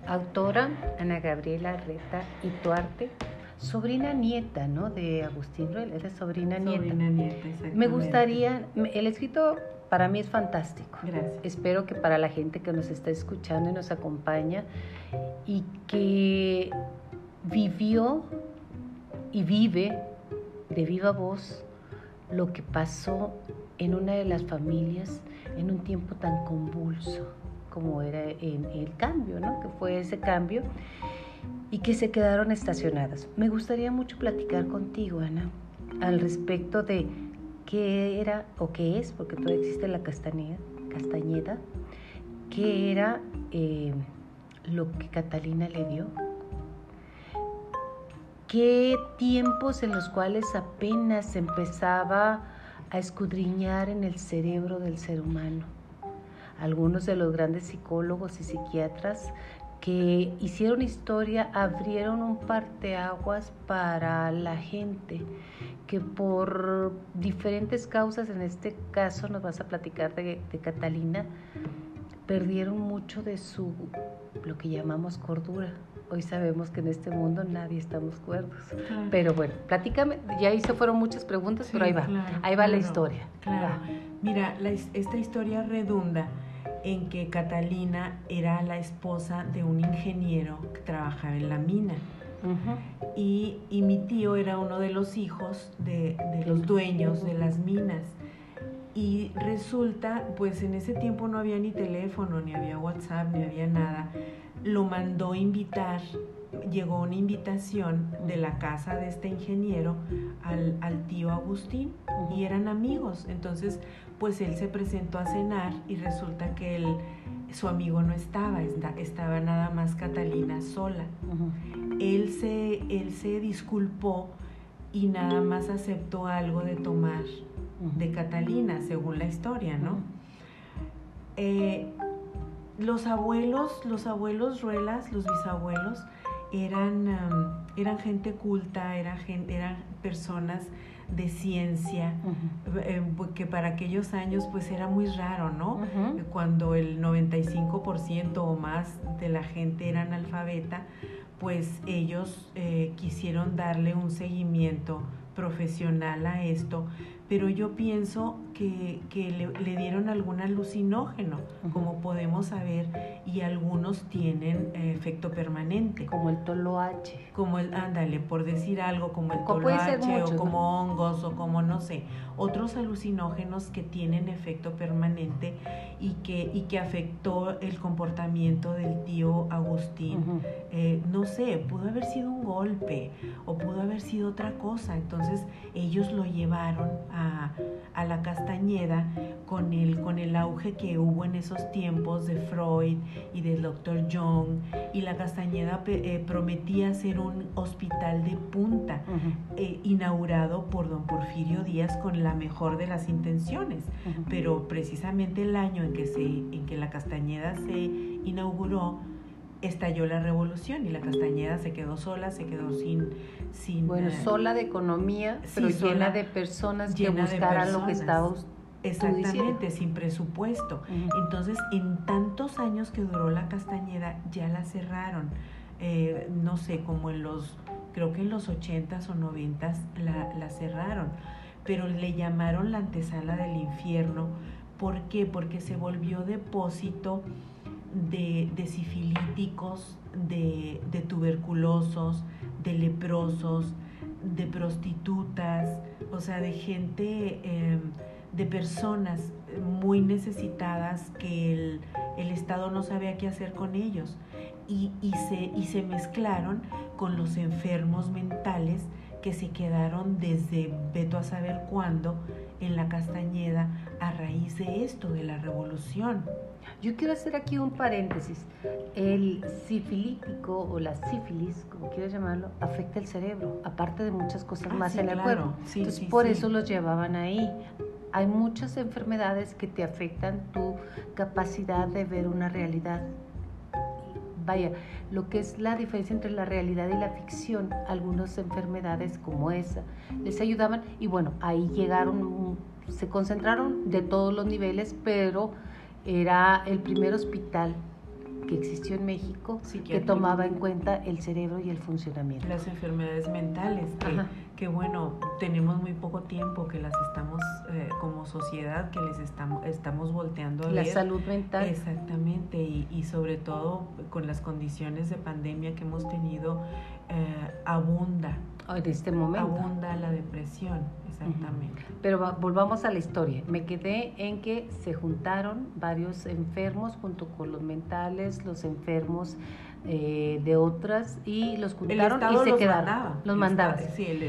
Autora 0.07 0.69
Ana 0.97 1.19
Gabriela 1.19 1.75
Reta 1.75 2.21
y 2.41 2.47
Tuarte, 2.63 3.09
sobrina 3.57 4.13
nieta, 4.13 4.67
¿no? 4.69 4.89
De 4.89 5.23
Agustín 5.23 5.73
Ruelas, 5.73 6.05
es 6.05 6.13
sobrina, 6.13 6.57
sobrina 6.57 7.09
nieta. 7.09 7.47
Me 7.73 7.87
gustaría, 7.87 8.65
el 8.75 9.07
escrito 9.07 9.57
para 9.89 10.07
mí 10.07 10.19
es 10.19 10.29
fantástico. 10.29 10.99
Gracias. 11.03 11.33
Espero 11.43 11.85
que 11.85 11.95
para 11.95 12.17
la 12.17 12.29
gente 12.29 12.61
que 12.61 12.73
nos 12.73 12.89
está 12.89 13.09
escuchando 13.09 13.69
y 13.69 13.73
nos 13.73 13.91
acompaña 13.91 14.63
y 15.45 15.63
que 15.87 16.71
vivió 17.43 18.23
y 19.31 19.43
vive 19.43 19.97
de 20.69 20.85
viva 20.85 21.11
voz 21.11 21.63
lo 22.31 22.53
que 22.53 22.63
pasó 22.63 23.33
en 23.77 23.95
una 23.95 24.13
de 24.13 24.25
las 24.25 24.43
familias 24.43 25.21
en 25.57 25.69
un 25.69 25.79
tiempo 25.79 26.15
tan 26.15 26.45
convulso 26.45 27.27
como 27.69 28.01
era 28.01 28.29
en 28.29 28.65
el 28.73 28.95
cambio, 28.97 29.39
¿no? 29.39 29.59
Que 29.59 29.67
fue 29.79 29.99
ese 29.99 30.19
cambio 30.19 30.61
y 31.71 31.79
que 31.79 31.95
se 31.95 32.11
quedaron 32.11 32.51
estacionadas. 32.51 33.27
Me 33.35 33.49
gustaría 33.49 33.91
mucho 33.91 34.17
platicar 34.17 34.67
contigo, 34.67 35.19
Ana, 35.19 35.49
al 36.01 36.19
respecto 36.19 36.83
de 36.83 37.07
qué 37.65 38.21
era 38.21 38.45
o 38.59 38.71
qué 38.71 38.99
es, 38.99 39.11
porque 39.11 39.35
todavía 39.35 39.61
existe 39.61 39.87
la 39.87 40.03
castañeda, 40.03 40.57
castañeda 40.89 41.57
qué 42.49 42.91
era 42.91 43.21
eh, 43.51 43.93
lo 44.65 44.91
que 44.91 45.07
Catalina 45.09 45.67
le 45.69 45.85
dio 45.85 46.07
qué 48.53 48.99
tiempos 49.17 49.81
en 49.81 49.93
los 49.93 50.09
cuales 50.09 50.53
apenas 50.53 51.35
empezaba 51.35 52.41
a 52.91 52.99
escudriñar 52.99 53.89
en 53.89 54.03
el 54.03 54.19
cerebro 54.19 54.77
del 54.77 54.99
ser 54.99 55.21
humano. 55.21 55.65
Algunos 56.59 57.07
de 57.07 57.15
los 57.15 57.33
grandes 57.33 57.63
psicólogos 57.63 58.39
y 58.39 58.43
psiquiatras 58.43 59.33
que 59.83 60.33
hicieron 60.39 60.81
historia 60.81 61.49
abrieron 61.53 62.21
un 62.21 62.37
parteaguas 62.37 63.51
para 63.67 64.31
la 64.31 64.55
gente 64.55 65.21
que 65.87 65.99
por 65.99 66.93
diferentes 67.15 67.85
causas, 67.85 68.29
en 68.29 68.41
este 68.41 68.77
caso 68.91 69.27
nos 69.27 69.41
vas 69.41 69.59
a 69.59 69.65
platicar 69.65 70.15
de, 70.15 70.39
de 70.49 70.57
Catalina, 70.59 71.25
perdieron 72.25 72.79
mucho 72.79 73.23
de 73.23 73.37
su, 73.37 73.73
lo 74.45 74.57
que 74.57 74.69
llamamos 74.69 75.17
cordura, 75.17 75.73
hoy 76.09 76.21
sabemos 76.21 76.69
que 76.69 76.79
en 76.79 76.87
este 76.87 77.09
mundo 77.09 77.43
nadie 77.43 77.77
estamos 77.77 78.21
cuerdos. 78.21 78.61
Pero 79.11 79.33
bueno, 79.33 79.53
platícame, 79.67 80.19
ya 80.39 80.47
ahí 80.47 80.61
se 80.61 80.73
fueron 80.73 80.95
muchas 80.95 81.25
preguntas, 81.25 81.67
pero 81.73 81.83
ahí 81.83 81.91
va, 81.91 82.07
ahí 82.41 82.55
va 82.55 82.67
la 82.67 82.77
historia. 82.77 83.27
Claro. 83.41 83.81
Mira, 84.21 84.55
esta 84.93 85.17
historia 85.17 85.63
redunda 85.63 86.29
en 86.83 87.09
que 87.09 87.29
Catalina 87.29 88.19
era 88.29 88.61
la 88.61 88.77
esposa 88.77 89.45
de 89.53 89.63
un 89.63 89.79
ingeniero 89.79 90.57
que 90.73 90.81
trabajaba 90.81 91.35
en 91.35 91.49
la 91.49 91.57
mina. 91.57 91.95
y, 93.15 93.57
mi 93.71 93.99
tío 93.99 94.35
era 94.35 94.57
uno 94.57 94.79
de 94.79 94.89
los 94.89 95.15
hijos 95.17 95.71
de, 95.77 96.17
de 96.37 96.45
los 96.45 96.65
dueños 96.65 97.23
de 97.23 97.33
las 97.33 97.57
minas. 97.57 98.03
Y 98.95 99.31
resulta, 99.35 100.27
pues 100.35 100.61
en 100.61 100.75
ese 100.75 100.93
tiempo 100.93 101.27
no 101.27 101.39
había 101.39 101.57
ni 101.57 101.71
teléfono, 101.71 102.41
ni 102.41 102.53
había 102.53 102.77
WhatsApp, 102.77 103.33
ni 103.33 103.43
había 103.43 103.65
nada. 103.65 104.09
Lo 104.63 104.83
mandó 104.83 105.33
invitar, 105.33 106.01
llegó 106.69 107.01
una 107.01 107.15
invitación 107.15 108.11
de 108.27 108.37
la 108.37 108.59
casa 108.59 108.95
de 108.95 109.07
este 109.07 109.29
ingeniero 109.29 109.95
al, 110.43 110.77
al 110.81 111.07
tío 111.07 111.31
Agustín 111.31 111.93
y 112.35 112.43
eran 112.43 112.67
amigos. 112.67 113.25
Entonces, 113.29 113.79
pues 114.23 114.39
él 114.39 114.55
se 114.55 114.69
presentó 114.69 115.19
a 115.19 115.25
cenar 115.25 115.73
y 115.85 115.97
resulta 115.97 116.55
que 116.55 116.77
él, 116.77 116.95
su 117.51 117.67
amigo 117.67 118.01
no 118.03 118.13
estaba, 118.13 118.61
estaba 118.61 119.41
nada 119.41 119.69
más 119.71 119.95
Catalina 119.95 120.61
sola. 120.61 121.03
él, 121.99 122.31
se, 122.31 122.75
él 122.87 123.11
se 123.11 123.41
disculpó 123.41 124.29
y 124.93 125.07
nada 125.07 125.41
más 125.41 125.67
aceptó 125.67 126.27
algo 126.27 126.61
de 126.61 126.77
tomar 126.77 127.25
de 127.97 128.11
Catalina, 128.11 128.79
según 128.87 129.19
la 129.19 129.25
historia, 129.25 129.77
¿no? 129.77 129.97
Eh, 131.35 131.91
los 132.79 133.07
abuelos, 133.07 133.81
los 133.83 134.07
abuelos 134.07 134.61
Ruelas, 134.61 135.11
los 135.11 135.25
bisabuelos, 135.25 135.99
eran, 136.53 137.09
eran 137.75 137.99
gente 137.99 138.31
culta, 138.31 138.95
eran, 138.95 139.17
eran 139.49 139.83
personas 140.01 140.63
de 141.09 141.29
ciencia, 141.29 142.13
eh, 142.75 143.01
que 143.35 143.45
para 143.45 143.69
aquellos 143.69 144.13
años 144.13 144.47
pues 144.51 144.71
era 144.71 144.87
muy 144.87 145.07
raro, 145.07 145.51
¿no? 145.51 145.81
Cuando 146.31 146.75
el 146.75 147.01
95% 147.01 148.37
o 148.37 148.55
más 148.55 148.97
de 149.19 149.29
la 149.29 149.43
gente 149.43 149.89
era 149.89 150.01
analfabeta, 150.01 150.85
pues 151.39 151.81
ellos 151.85 152.49
eh, 152.55 152.93
quisieron 152.95 153.55
darle 153.55 153.95
un 153.95 154.11
seguimiento 154.11 155.01
profesional 155.35 156.25
a 156.25 156.43
esto. 156.43 156.87
Pero 157.29 157.49
yo 157.49 157.75
pienso 157.75 158.37
que, 158.53 159.01
le, 159.63 159.75
dieron 159.77 160.09
algún 160.09 160.41
alucinógeno, 160.41 161.39
como 161.71 161.99
podemos 162.01 162.47
saber, 162.47 163.21
y 163.25 163.41
algunos 163.41 164.03
tienen 164.03 164.71
eh, 164.73 164.93
efecto 164.95 165.31
permanente. 165.31 166.05
Como 166.05 166.29
el 166.29 166.43
toloache. 166.43 167.19
Como 167.33 167.59
el, 167.59 167.73
ándale, 167.73 168.19
por 168.19 168.43
decir 168.43 168.81
algo, 168.81 169.11
como 169.13 169.33
el 169.33 169.43
toloache 169.45 170.23
o 170.23 170.35
como 170.35 170.81
hongos 170.81 171.23
o 171.23 171.35
como 171.35 171.61
no 171.61 171.81
sé, 171.81 172.03
otros 172.37 172.77
alucinógenos 172.77 173.67
que 173.67 173.83
tienen 173.83 174.29
efecto 174.29 174.71
permanente 174.71 175.55
y 175.99 176.11
que, 176.23 176.51
y 176.53 176.61
que 176.61 176.79
afectó 176.79 177.59
el 177.59 177.79
comportamiento 177.79 178.73
del 178.73 179.03
tío 179.03 179.47
Agustín. 179.49 180.41
Eh, 180.71 181.01
no 181.11 181.25
sé, 181.25 181.57
pudo 181.57 181.89
haber 181.89 182.05
sido 182.05 182.29
un 182.29 182.43
golpe 182.43 183.11
o 183.45 183.57
pudo 183.57 183.81
haber 183.81 184.01
sido 184.01 184.29
otra 184.29 184.53
cosa. 184.53 184.95
Entonces 184.95 185.45
ellos 185.73 186.11
lo 186.11 186.25
llevaron 186.25 186.89
a 187.11 187.53
a, 187.93 188.05
la 188.05 188.21
Castañeda 188.43 189.07
con 189.45 189.71
el, 189.71 190.01
con 190.01 190.19
el 190.19 190.35
auge 190.35 190.73
que 190.73 190.97
hubo 190.97 191.23
en 191.23 191.35
esos 191.35 191.71
tiempos 191.71 192.27
de 192.27 192.35
Freud 192.35 192.97
y 193.33 193.39
del 193.39 193.61
Dr. 193.61 194.07
Jung 194.11 194.59
y 194.93 194.99
la 194.99 195.15
Castañeda 195.15 195.81
eh, 195.87 196.21
prometía 196.27 196.93
ser 196.93 197.19
un 197.19 197.45
hospital 197.55 198.25
de 198.25 198.35
punta 198.35 199.01
eh, 199.55 199.79
inaugurado 199.83 200.65
por 200.69 200.89
don 200.89 201.07
Porfirio 201.07 201.63
Díaz 201.63 201.95
con 201.97 202.21
la 202.21 202.33
mejor 202.33 202.77
de 202.77 202.87
las 202.87 203.07
intenciones, 203.07 203.85
pero 204.29 204.67
precisamente 204.67 205.43
el 205.43 205.55
año 205.55 205.83
en 205.83 205.93
que, 205.93 206.05
se, 206.05 206.25
en 206.25 206.65
que 206.65 206.75
la 206.75 206.89
Castañeda 206.89 207.55
se 207.55 207.79
inauguró, 208.25 208.99
estalló 209.61 210.05
la 210.05 210.21
revolución 210.21 210.85
y 210.85 210.89
la 210.89 210.99
Castañeda 210.99 211.59
se 211.59 211.71
quedó 211.71 211.95
sola, 211.95 212.31
se 212.31 212.45
quedó 212.45 212.73
sin... 212.73 213.07
sin 213.53 213.87
bueno, 213.87 214.09
sola 214.23 214.53
de 214.53 214.61
economía, 214.61 215.39
pero 215.55 215.69
llena 215.69 216.09
de 216.09 216.25
personas 216.25 216.93
que 216.93 217.09
buscaran 217.09 217.71
lo 217.71 217.85
que 217.85 217.93
estaba 217.93 218.33
Exactamente, 218.83 219.71
sin 219.71 219.93
presupuesto. 219.93 220.83
Entonces, 221.23 221.57
en 221.71 222.05
tantos 222.05 222.59
años 222.59 222.91
que 222.91 223.01
duró 223.01 223.29
la 223.29 223.47
Castañeda, 223.47 224.19
ya 224.29 224.49
la 224.49 224.65
cerraron. 224.65 225.29
Eh, 225.79 226.29
no 226.43 226.57
sé, 226.57 226.81
como 226.81 227.09
en 227.09 227.23
los, 227.23 227.57
creo 227.93 228.11
que 228.11 228.21
en 228.21 228.29
los 228.29 228.49
ochentas 228.49 229.09
o 229.09 229.15
noventas 229.15 229.79
la, 229.97 230.33
la 230.37 230.49
cerraron. 230.49 231.07
Pero 231.63 231.87
le 231.87 232.13
llamaron 232.13 232.73
la 232.73 232.79
antesala 232.79 233.37
del 233.37 233.55
infierno. 233.55 234.27
¿Por 234.77 234.99
qué? 235.03 235.25
Porque 235.25 235.61
se 235.61 235.77
volvió 235.77 236.23
depósito 236.23 237.23
de, 237.93 238.49
de 238.55 238.67
sifilíticos, 238.67 239.97
de, 240.13 240.81
tuberculosos, 241.07 242.23
de 242.63 242.73
leprosos, 242.73 243.73
de 244.23 244.45
prostitutas, 244.45 245.69
o 246.11 246.21
sea, 246.21 246.39
de 246.39 246.53
gente, 246.53 247.39
em, 247.43 247.81
de 248.31 248.45
personas 248.45 249.31
muy 249.79 250.01
necesitadas 250.01 251.11
que 251.19 251.53
el, 251.53 251.81
Estado 252.31 252.71
no 252.71 252.81
sabía 252.81 253.17
qué 253.17 253.27
hacer 253.27 253.53
con 253.53 253.75
ellos. 253.75 254.17
Y, 254.67 254.91
se, 255.29 255.51
y 255.55 255.65
se 255.65 255.83
mezclaron 255.83 256.63
con 256.95 257.15
los 257.15 257.37
enfermos 257.37 258.09
mentales 258.09 258.87
que 259.21 259.33
se 259.33 259.49
quedaron 259.49 260.19
desde 260.19 260.73
veto 260.93 261.17
a 261.17 261.23
saber 261.23 261.61
cuándo 261.69 262.15
en 262.59 262.75
la 262.75 262.87
Castañeda 262.87 263.69
a 263.99 264.11
raíz 264.13 264.57
de 264.57 264.83
esto, 264.83 265.11
de 265.11 265.23
la 265.23 265.37
revolución. 265.37 266.23
Yo 266.81 266.95
quiero 266.95 267.13
hacer 267.13 267.35
aquí 267.35 267.57
un 267.57 267.71
paréntesis. 267.71 268.45
El 268.95 269.43
sifilítico 269.67 270.69
o 270.71 270.79
la 270.79 270.95
sífilis, 270.95 271.65
como 271.69 271.89
quieras 271.89 272.11
llamarlo, 272.11 272.49
afecta 272.59 272.99
el 272.99 273.07
cerebro, 273.07 273.61
aparte 273.63 274.03
de 274.03 274.11
muchas 274.11 274.43
cosas 274.43 274.69
ah, 274.71 274.75
más 274.75 274.95
en 274.97 275.09
el 275.09 275.21
cuerpo. 275.21 275.53
Entonces, 275.75 276.01
por 276.09 276.27
eso 276.27 276.49
los 276.49 276.67
llevaban 276.67 277.15
ahí. 277.15 277.49
Hay 278.11 278.27
muchas 278.27 278.77
enfermedades 278.77 279.55
que 279.55 279.67
te 279.67 279.83
afectan 279.83 280.41
tu 280.51 280.75
capacidad 281.15 281.87
de 281.87 282.05
ver 282.05 282.27
una 282.27 282.49
realidad. 282.49 283.01
Vaya, 284.45 284.71
lo 285.09 285.29
que 285.29 285.39
es 285.39 285.57
la 285.57 285.75
diferencia 285.75 286.13
entre 286.13 286.29
la 286.29 286.43
realidad 286.43 286.89
y 286.89 286.97
la 286.97 287.09
ficción, 287.09 287.69
algunas 287.87 288.37
enfermedades 288.37 289.17
como 289.19 289.51
esa 289.51 289.83
les 290.23 290.41
ayudaban 290.41 290.83
y 290.99 291.07
bueno, 291.07 291.33
ahí 291.39 291.69
llegaron, 291.69 292.57
se 292.89 293.07
concentraron 293.07 293.89
de 293.89 294.01
todos 294.01 294.33
los 294.33 294.45
niveles, 294.45 294.95
pero 295.03 295.51
era 296.05 296.63
el 296.65 296.79
primer 296.79 297.13
hospital 297.13 297.75
que 298.47 298.55
existió 298.55 298.95
en 298.95 299.05
México 299.05 299.61
que 299.85 299.99
tomaba 300.01 300.45
en 300.45 300.55
cuenta 300.55 300.97
el 300.97 301.21
cerebro 301.21 301.59
y 301.59 301.69
el 301.69 301.77
funcionamiento. 301.77 302.47
Las 302.47 302.67
enfermedades 302.67 303.29
mentales, 303.29 303.85
que, 304.55 304.67
bueno, 304.67 305.13
tenemos 305.39 305.81
muy 305.81 305.93
poco 305.93 306.23
tiempo 306.23 306.67
que 306.67 306.79
las 306.79 306.93
estamos, 307.07 307.41
eh, 307.71 307.89
como 307.99 308.25
sociedad, 308.25 308.91
que 308.91 308.99
les 308.99 309.19
estamos, 309.19 309.65
estamos 309.65 310.11
volteando 310.11 310.67
a 310.67 310.71
La 310.71 310.85
salud 310.85 311.21
mental. 311.25 311.65
Exactamente, 311.65 312.57
y, 312.57 312.87
y, 312.91 313.03
sobre 313.03 313.37
todo 313.37 313.87
con 314.09 314.27
las 314.27 314.41
condiciones 314.41 315.09
de 315.09 315.17
pandemia 315.17 315.73
que 315.75 315.83
hemos 315.83 316.07
tenido, 316.07 316.63
eh, 317.09 317.51
abunda. 317.65 318.37
En 318.69 318.89
este 318.89 319.11
momento. 319.11 319.47
Abunda 319.47 319.95
la 319.95 320.11
depresión. 320.11 320.81
Exactamente. 321.09 321.83
Pero 322.01 322.35
volvamos 322.39 322.85
a 322.85 322.91
la 322.91 322.99
historia. 322.99 323.43
Me 323.47 323.65
quedé 323.65 324.13
en 324.17 324.41
que 324.41 324.67
se 324.81 324.93
juntaron 324.93 325.69
varios 325.75 326.25
enfermos 326.25 326.97
junto 326.97 327.27
con 327.29 327.51
los 327.51 327.61
mentales, 327.61 328.43
los 328.45 328.63
enfermos 328.63 329.37
eh, 329.85 330.41
de 330.43 330.55
otras 330.55 331.19
y 331.25 331.57
los 331.57 331.73
juntaron 331.73 332.21
y 332.33 332.37
se 332.37 332.55
quedaron. 332.55 333.21
los 333.25 333.35
mandaban. 333.35 333.79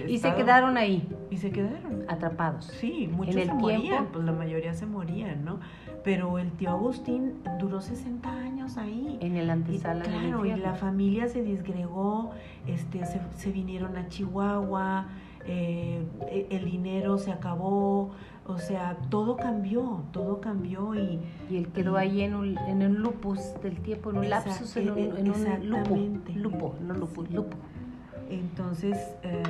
y 0.09 0.19
se 0.19 0.35
quedaron 0.35 0.77
ahí. 0.77 1.09
Y 1.31 1.37
se 1.39 1.51
quedaron. 1.51 2.05
Atrapados. 2.09 2.67
Sí, 2.67 3.09
muchos 3.11 3.35
se 3.35 3.53
morían, 3.53 4.07
pues 4.07 4.25
la 4.25 4.33
mayoría 4.33 4.75
se 4.75 4.85
morían, 4.85 5.45
¿no? 5.45 5.61
Pero 6.03 6.39
el 6.39 6.53
tío 6.53 6.71
Agustín 6.71 7.41
duró 7.59 7.81
60 7.81 8.31
años 8.31 8.54
ahí. 8.77 9.19
En 9.21 9.37
el 9.37 9.51
antesala. 9.51 10.05
Y, 10.05 10.09
claro, 10.09 10.45
y 10.45 10.55
la 10.57 10.75
familia 10.75 11.29
se 11.29 11.43
disgregó, 11.43 12.33
este, 12.67 13.05
se, 13.07 13.21
se 13.37 13.53
vinieron 13.53 13.97
a 13.97 14.09
Chihuahua, 14.09 15.09
eh, 15.47 16.03
e, 16.31 16.47
el 16.51 16.65
dinero 16.65 17.19
se 17.19 17.31
acabó, 17.31 18.13
o 18.47 18.59
sea, 18.59 18.97
todo 19.11 19.37
cambió, 19.37 20.03
todo 20.13 20.41
cambió 20.41 20.95
y... 20.95 21.21
Y 21.51 21.59
él 21.59 21.69
quedó 21.69 21.97
ahí 21.99 22.23
en 22.23 22.35
un, 22.35 22.59
en 22.59 22.83
un 22.83 23.03
lupus 23.03 23.39
del 23.63 23.79
tiempo, 23.81 24.11
en 24.11 24.17
un 24.17 24.31
lapsus, 24.31 24.77
en 24.77 24.91
un, 24.91 24.99
en 24.99 25.31
un 25.31 25.69
lupo, 25.69 25.97
lupo, 26.35 26.75
no 26.81 26.95
lupus, 26.95 27.31
lupo. 27.31 27.57
Entonces, 28.31 28.97
eh, 29.23 29.43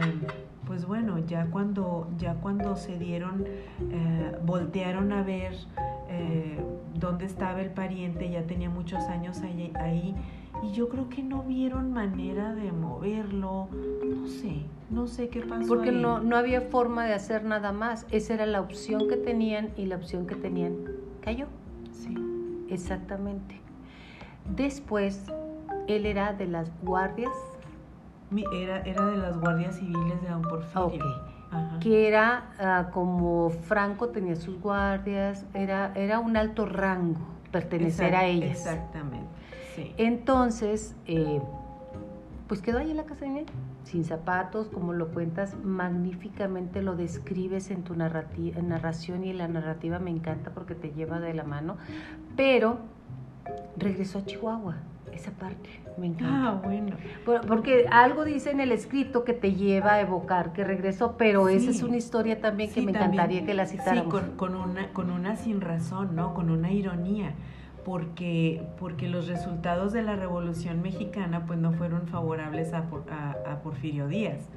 pues 0.66 0.86
bueno, 0.86 1.18
ya 1.20 1.46
cuando, 1.46 2.08
ya 2.18 2.34
cuando 2.34 2.76
se 2.76 2.98
dieron, 2.98 3.44
eh, 3.90 4.36
voltearon 4.44 5.12
a 5.12 5.22
ver 5.22 5.54
dónde 6.94 7.26
estaba 7.26 7.60
el 7.60 7.70
pariente, 7.70 8.30
ya 8.30 8.46
tenía 8.46 8.70
muchos 8.70 9.00
años 9.04 9.40
ahí, 9.42 9.72
ahí 9.74 10.14
y 10.62 10.72
yo 10.72 10.88
creo 10.88 11.08
que 11.08 11.22
no 11.22 11.42
vieron 11.42 11.92
manera 11.92 12.54
de 12.54 12.72
moverlo, 12.72 13.68
no 14.04 14.26
sé, 14.26 14.62
no 14.90 15.06
sé 15.06 15.28
qué 15.28 15.40
pasó. 15.40 15.66
Porque 15.66 15.92
No, 15.92 16.20
no 16.20 16.36
había 16.36 16.62
forma 16.62 17.04
de 17.04 17.14
hacer 17.14 17.44
nada 17.44 17.72
más, 17.72 18.06
esa 18.10 18.34
era 18.34 18.46
la 18.46 18.60
opción 18.60 19.08
que 19.08 19.16
tenían 19.16 19.70
y 19.76 19.86
la 19.86 19.96
opción 19.96 20.26
que 20.26 20.36
tenían 20.36 20.76
cayó. 21.20 21.46
Sí. 21.92 22.14
Exactamente. 22.70 23.60
Después, 24.56 25.26
él 25.88 26.06
era 26.06 26.32
de 26.32 26.46
las 26.46 26.70
guardias 26.82 27.32
era, 28.52 28.80
era 28.80 29.06
de 29.06 29.16
las 29.16 29.38
guardias 29.38 29.76
civiles 29.76 30.20
de 30.22 30.28
Don 30.28 30.42
Porfirio. 30.42 31.33
Que 31.80 32.08
era 32.08 32.50
ah, 32.58 32.90
como 32.92 33.50
Franco 33.50 34.08
tenía 34.08 34.36
sus 34.36 34.60
guardias, 34.60 35.44
era, 35.54 35.92
era 35.94 36.18
un 36.18 36.36
alto 36.36 36.66
rango 36.66 37.20
pertenecer 37.50 38.14
a 38.14 38.26
ellas. 38.26 38.50
Exactamente. 38.50 39.28
Entonces, 39.96 40.94
eh, 41.06 41.40
pues 42.48 42.60
quedó 42.60 42.78
ahí 42.78 42.90
en 42.90 42.96
la 42.96 43.04
casa 43.04 43.24
de 43.24 43.40
él, 43.40 43.46
sin 43.84 44.04
zapatos, 44.04 44.68
como 44.68 44.92
lo 44.92 45.08
cuentas, 45.08 45.56
magníficamente 45.62 46.82
lo 46.82 46.96
describes 46.96 47.70
en 47.70 47.82
tu 47.82 47.94
narración 47.94 49.24
y 49.24 49.32
la 49.32 49.48
narrativa 49.48 49.98
me 49.98 50.10
encanta 50.10 50.50
porque 50.50 50.74
te 50.74 50.92
lleva 50.92 51.20
de 51.20 51.34
la 51.34 51.44
mano, 51.44 51.76
pero 52.36 52.78
regresó 53.76 54.18
a 54.18 54.24
Chihuahua, 54.24 54.76
esa 55.14 55.30
parte, 55.32 55.68
me 55.96 56.08
encanta. 56.08 56.48
Ah, 56.48 56.60
bueno. 56.62 56.96
Porque 57.46 57.86
algo 57.90 58.24
dice 58.24 58.50
en 58.50 58.60
el 58.60 58.72
escrito 58.72 59.24
que 59.24 59.32
te 59.32 59.54
lleva 59.54 59.94
a 59.94 60.00
evocar 60.00 60.52
que 60.52 60.64
regresó, 60.64 61.16
pero 61.16 61.48
esa 61.48 61.70
es 61.70 61.82
una 61.82 61.96
historia 61.96 62.40
también 62.40 62.72
que 62.72 62.82
me 62.82 62.90
encantaría 62.90 63.44
que 63.44 63.54
la 63.54 63.66
citáramos. 63.66 64.14
Sí, 64.14 64.30
con, 64.36 64.54
una, 64.54 64.92
con 64.92 65.10
una 65.10 65.36
sin 65.36 65.60
razón, 65.60 66.16
¿no? 66.16 66.34
Con 66.34 66.50
una 66.50 66.72
ironía 66.72 67.34
porque, 67.84 68.62
porque 68.78 69.08
los 69.08 69.28
resultados 69.28 69.92
de 69.92 70.02
la 70.02 70.16
Revolución 70.16 70.82
Mexicana 70.82 71.44
pues 71.46 71.58
no 71.58 71.72
fueron 71.72 72.08
favorables 72.08 72.72
a, 72.72 72.78
a, 72.78 73.62
Porfirio 73.62 74.08
Díaz, 74.08 74.48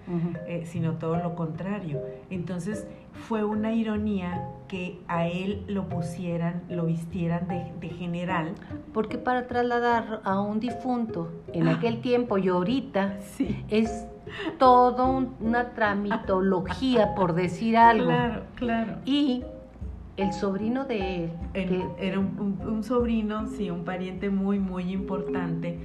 eh, 0.48 0.64
sino 0.66 0.94
todo 0.94 1.18
lo 1.18 1.36
contrario. 1.36 2.02
Entonces 2.30 2.88
fue 3.28 3.44
una 3.44 3.74
ironía 3.74 4.50
que 4.68 5.00
a 5.08 5.28
él 5.28 5.64
lo 5.68 5.88
pusieran, 5.88 6.64
lo 6.70 6.86
vistieran 6.86 7.48
de, 7.48 7.90
general. 7.90 8.54
Porque 8.94 9.18
para 9.18 9.48
trasladar 9.48 10.22
a 10.24 10.40
un 10.40 10.60
difunto 10.60 11.32
en 11.54 11.68
aquel 11.68 12.02
tiempo 12.02 12.38
y 12.38 12.50
ahorita 12.50 13.18
es 13.70 14.06
todo 14.60 15.28
una 15.40 15.72
tramitología, 15.72 17.16
por 17.16 17.34
decir 17.34 17.78
algo. 17.78 18.08
Claro, 18.08 18.44
claro. 18.56 18.98
Y 19.06 19.44
el 20.18 20.34
sobrino 20.34 20.86
de 20.86 21.32
él. 21.54 21.84
era 22.00 22.20
un, 22.20 22.84
sobrino, 22.84 23.48
sí, 23.48 23.70
un 23.70 23.86
pariente 23.86 24.30
muy, 24.30 24.60
muy 24.60 24.92
importante. 24.92 25.78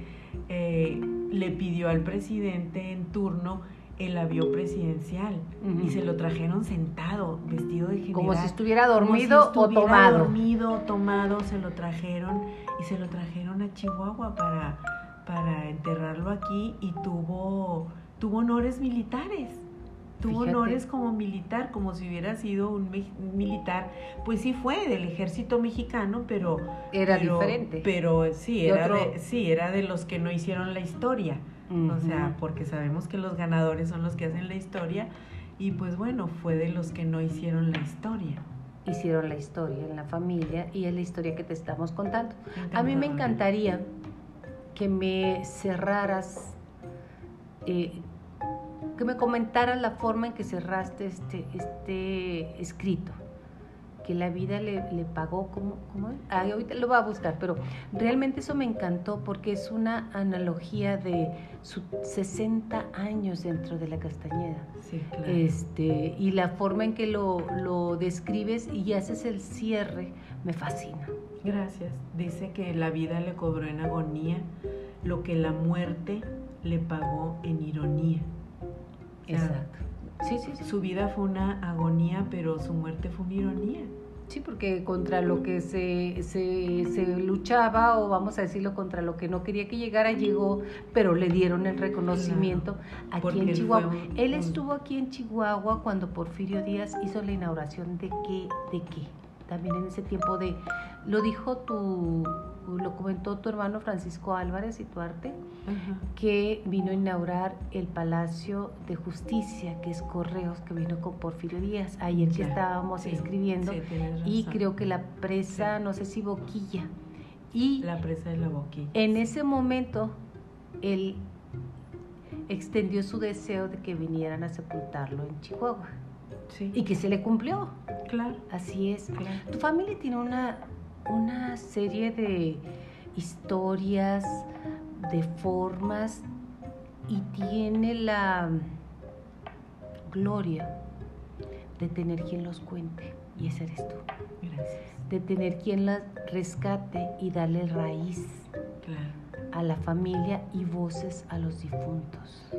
Eh, 0.49 0.99
le 1.31 1.51
pidió 1.51 1.89
al 1.89 2.01
presidente 2.01 2.91
en 2.91 3.05
turno 3.05 3.61
el 4.03 4.17
avión 4.17 4.51
presidencial 4.51 5.35
y 5.83 5.89
se 5.89 6.03
lo 6.03 6.15
trajeron 6.15 6.63
sentado, 6.63 7.39
vestido 7.45 7.87
de 7.87 7.97
general. 7.97 8.13
Como 8.13 8.33
si 8.33 8.45
estuviera 8.45 8.87
dormido 8.87 9.51
o 9.55 9.69
tomado. 9.69 10.19
dormido, 10.19 10.79
tomado, 10.81 11.39
se 11.41 11.59
lo 11.59 11.71
trajeron 11.71 12.43
y 12.79 12.83
se 12.83 12.97
lo 12.97 13.07
trajeron 13.09 13.61
a 13.61 13.73
Chihuahua 13.73 14.35
para, 14.35 14.77
para 15.25 15.69
enterrarlo 15.69 16.29
aquí 16.29 16.75
y 16.81 16.91
tuvo, 17.03 17.87
tuvo 18.19 18.39
honores 18.39 18.79
militares 18.79 19.63
tuvo 20.23 20.39
honores 20.39 20.85
como 20.85 21.11
militar, 21.11 21.71
como 21.71 21.93
si 21.93 22.07
hubiera 22.07 22.35
sido 22.35 22.71
un 22.71 22.89
militar, 23.35 23.91
pues 24.23 24.41
sí 24.41 24.53
fue 24.53 24.87
del 24.87 25.03
ejército 25.03 25.59
mexicano, 25.59 26.23
pero 26.27 26.57
era 26.93 27.17
diferente. 27.17 27.81
Pero 27.83 28.33
sí, 28.33 28.65
era 28.65 28.87
de, 28.87 29.19
sí, 29.19 29.51
era 29.51 29.69
de 29.71 29.83
los 29.83 30.05
que 30.05 30.19
no 30.19 30.31
hicieron 30.31 30.73
la 30.73 30.79
historia. 30.79 31.37
O 31.73 31.99
sea, 31.99 32.35
porque 32.39 32.65
sabemos 32.65 33.07
que 33.07 33.17
los 33.17 33.35
ganadores 33.35 33.89
son 33.89 34.03
los 34.03 34.15
que 34.15 34.25
hacen 34.25 34.47
la 34.47 34.55
historia 34.55 35.07
y 35.57 35.71
pues 35.71 35.97
bueno, 35.97 36.27
fue 36.27 36.55
de 36.55 36.69
los 36.69 36.91
que 36.91 37.05
no 37.05 37.21
hicieron 37.21 37.71
la 37.71 37.79
historia. 37.79 38.41
Hicieron 38.85 39.29
la 39.29 39.35
historia 39.35 39.85
en 39.87 39.95
la 39.95 40.03
familia 40.03 40.67
y 40.73 40.85
es 40.85 40.93
la 40.93 41.01
historia 41.01 41.35
que 41.35 41.43
te 41.43 41.53
estamos 41.53 41.91
contando. 41.91 42.35
A 42.73 42.83
mí 42.83 42.95
me 42.95 43.05
encantaría 43.05 43.79
que 44.75 44.89
me 44.89 45.45
cerraras 45.45 46.53
eh, 47.65 47.93
que 48.97 49.05
me 49.05 49.15
comentaras 49.15 49.79
la 49.79 49.91
forma 49.91 50.27
en 50.27 50.33
que 50.33 50.43
cerraste 50.43 51.07
este, 51.07 51.45
este 51.53 52.61
escrito, 52.61 53.11
que 54.03 54.13
la 54.13 54.29
vida 54.29 54.59
le, 54.59 54.81
pagó, 55.13 55.47
como 55.47 55.77
¿cómo 55.91 56.13
ahorita 56.29 56.75
lo 56.75 56.87
va 56.87 56.99
a 56.99 57.01
buscar, 57.01 57.37
pero 57.39 57.55
realmente 57.91 58.41
eso 58.41 58.55
me 58.55 58.65
encantó 58.65 59.23
porque 59.23 59.53
es 59.53 59.71
una 59.71 60.09
analogía 60.13 60.97
de 60.97 61.29
sus 61.61 61.83
60 62.03 62.85
años 62.93 63.43
dentro 63.43 63.77
de 63.77 63.87
la 63.87 63.99
Castañeda. 63.99 64.67
Sí, 64.81 65.01
claro. 65.11 65.25
Este, 65.27 66.15
y 66.17 66.31
la 66.31 66.49
forma 66.49 66.83
en 66.83 66.93
que 66.93 67.07
lo, 67.07 67.39
lo 67.57 67.95
describes 67.95 68.67
y 68.71 68.93
haces 68.93 69.25
el 69.25 69.39
cierre 69.39 70.11
me 70.43 70.53
fascina. 70.53 71.07
Gracias. 71.43 71.91
Dice 72.17 72.51
que 72.51 72.73
la 72.73 72.89
vida 72.89 73.19
le 73.19 73.33
cobró 73.33 73.67
en 73.67 73.81
agonía 73.81 74.37
lo 75.03 75.23
que 75.23 75.35
la 75.35 75.51
muerte 75.51 76.21
le 76.63 76.79
pagó 76.79 77.37
en 77.43 77.61
ironía. 77.61 78.21
Exacto. 79.27 79.79
Sí, 80.21 80.37
sí, 80.39 80.63
Su 80.63 80.79
vida 80.79 81.09
fue 81.09 81.25
una 81.25 81.59
agonía, 81.69 82.27
pero 82.29 82.59
su 82.59 82.73
muerte 82.73 83.09
fue 83.09 83.25
una 83.25 83.33
ironía. 83.33 83.81
Sí, 84.27 84.39
porque 84.39 84.83
contra 84.83 85.21
lo 85.21 85.43
que 85.43 85.61
se, 85.61 86.23
se, 86.23 87.17
luchaba, 87.19 87.99
o 87.99 88.09
vamos 88.09 88.39
a 88.39 88.41
decirlo, 88.41 88.73
contra 88.73 89.01
lo 89.01 89.17
que 89.17 89.27
no 89.27 89.43
quería 89.43 89.67
que 89.67 89.77
llegara, 89.77 90.11
llegó, 90.11 90.61
pero 90.93 91.13
le 91.13 91.27
dieron 91.27 91.67
el 91.67 91.77
reconocimiento 91.77 92.77
aquí 93.11 93.41
en 93.41 93.53
Chihuahua. 93.53 93.93
Él 94.15 94.33
estuvo 94.33 94.71
aquí 94.71 94.97
en 94.97 95.09
Chihuahua 95.11 95.83
cuando 95.83 96.09
Porfirio 96.09 96.63
Díaz 96.63 96.95
hizo 97.03 97.21
la 97.21 97.31
inauguración 97.31 97.97
de 97.97 98.09
qué, 98.09 98.47
de 98.71 98.83
qué. 98.85 99.01
También 99.47 99.75
en 99.75 99.87
ese 99.87 100.01
tiempo 100.01 100.37
de, 100.37 100.55
lo 101.05 101.21
dijo 101.21 101.57
tu 101.57 102.23
lo 102.67 102.95
comentó 102.95 103.37
tu 103.39 103.49
hermano 103.49 103.79
Francisco 103.79 104.35
Álvarez 104.35 104.79
y 104.79 104.85
Tuarte, 104.85 105.33
que 106.15 106.61
vino 106.65 106.91
a 106.91 106.93
inaugurar 106.93 107.55
el 107.71 107.87
Palacio 107.87 108.71
de 108.87 108.95
Justicia, 108.95 109.79
que 109.81 109.91
es 109.91 110.01
Correos, 110.01 110.59
que 110.61 110.73
vino 110.73 110.99
con 111.01 111.15
Porfirio 111.15 111.59
Díaz. 111.59 111.97
Ayer 111.99 112.29
ya 112.29 112.47
estábamos 112.47 113.05
escribiendo 113.05 113.73
y 114.25 114.45
creo 114.45 114.75
que 114.75 114.85
la 114.85 115.01
presa, 115.21 115.79
no 115.79 115.93
sé 115.93 116.05
si 116.05 116.21
Boquilla. 116.21 116.87
Y 117.53 117.83
la 117.83 118.01
presa 118.01 118.31
de 118.31 118.37
la 118.37 118.49
Boquilla. 118.49 118.89
En 118.93 119.15
ese 119.15 119.43
momento, 119.43 120.11
él 120.81 121.15
extendió 122.49 123.03
su 123.03 123.19
deseo 123.19 123.67
de 123.67 123.77
que 123.77 123.93
vinieran 123.93 124.43
a 124.43 124.49
sepultarlo 124.49 125.23
en 125.23 125.39
Chihuahua. 125.41 125.89
Y 126.59 126.83
que 126.83 126.95
se 126.95 127.09
le 127.09 127.21
cumplió. 127.21 127.69
Claro. 128.09 128.35
Así 128.51 128.91
es. 128.91 129.09
Tu 129.51 129.57
familia 129.57 129.97
tiene 129.99 130.17
una 130.17 130.57
una 131.09 131.57
serie 131.57 132.11
de 132.11 132.57
historias, 133.15 134.23
de 135.11 135.23
formas 135.23 136.21
y 137.07 137.19
tiene 137.35 137.93
la 137.93 138.49
gloria 140.11 140.77
de 141.79 141.87
tener 141.87 142.23
quien 142.23 142.43
los 142.43 142.59
cuente 142.59 143.13
y 143.39 143.47
ese 143.47 143.65
eres 143.65 143.87
tú. 143.87 143.95
Gracias. 144.41 144.81
De 145.09 145.19
tener 145.19 145.57
quien 145.59 145.85
las 145.85 146.01
rescate 146.31 147.09
y 147.19 147.29
darle 147.29 147.67
raíz 147.67 148.25
a 149.51 149.61
la 149.61 149.75
familia 149.75 150.41
y 150.53 150.65
voces 150.65 151.25
a 151.29 151.37
los 151.37 151.61
difuntos 151.61 152.49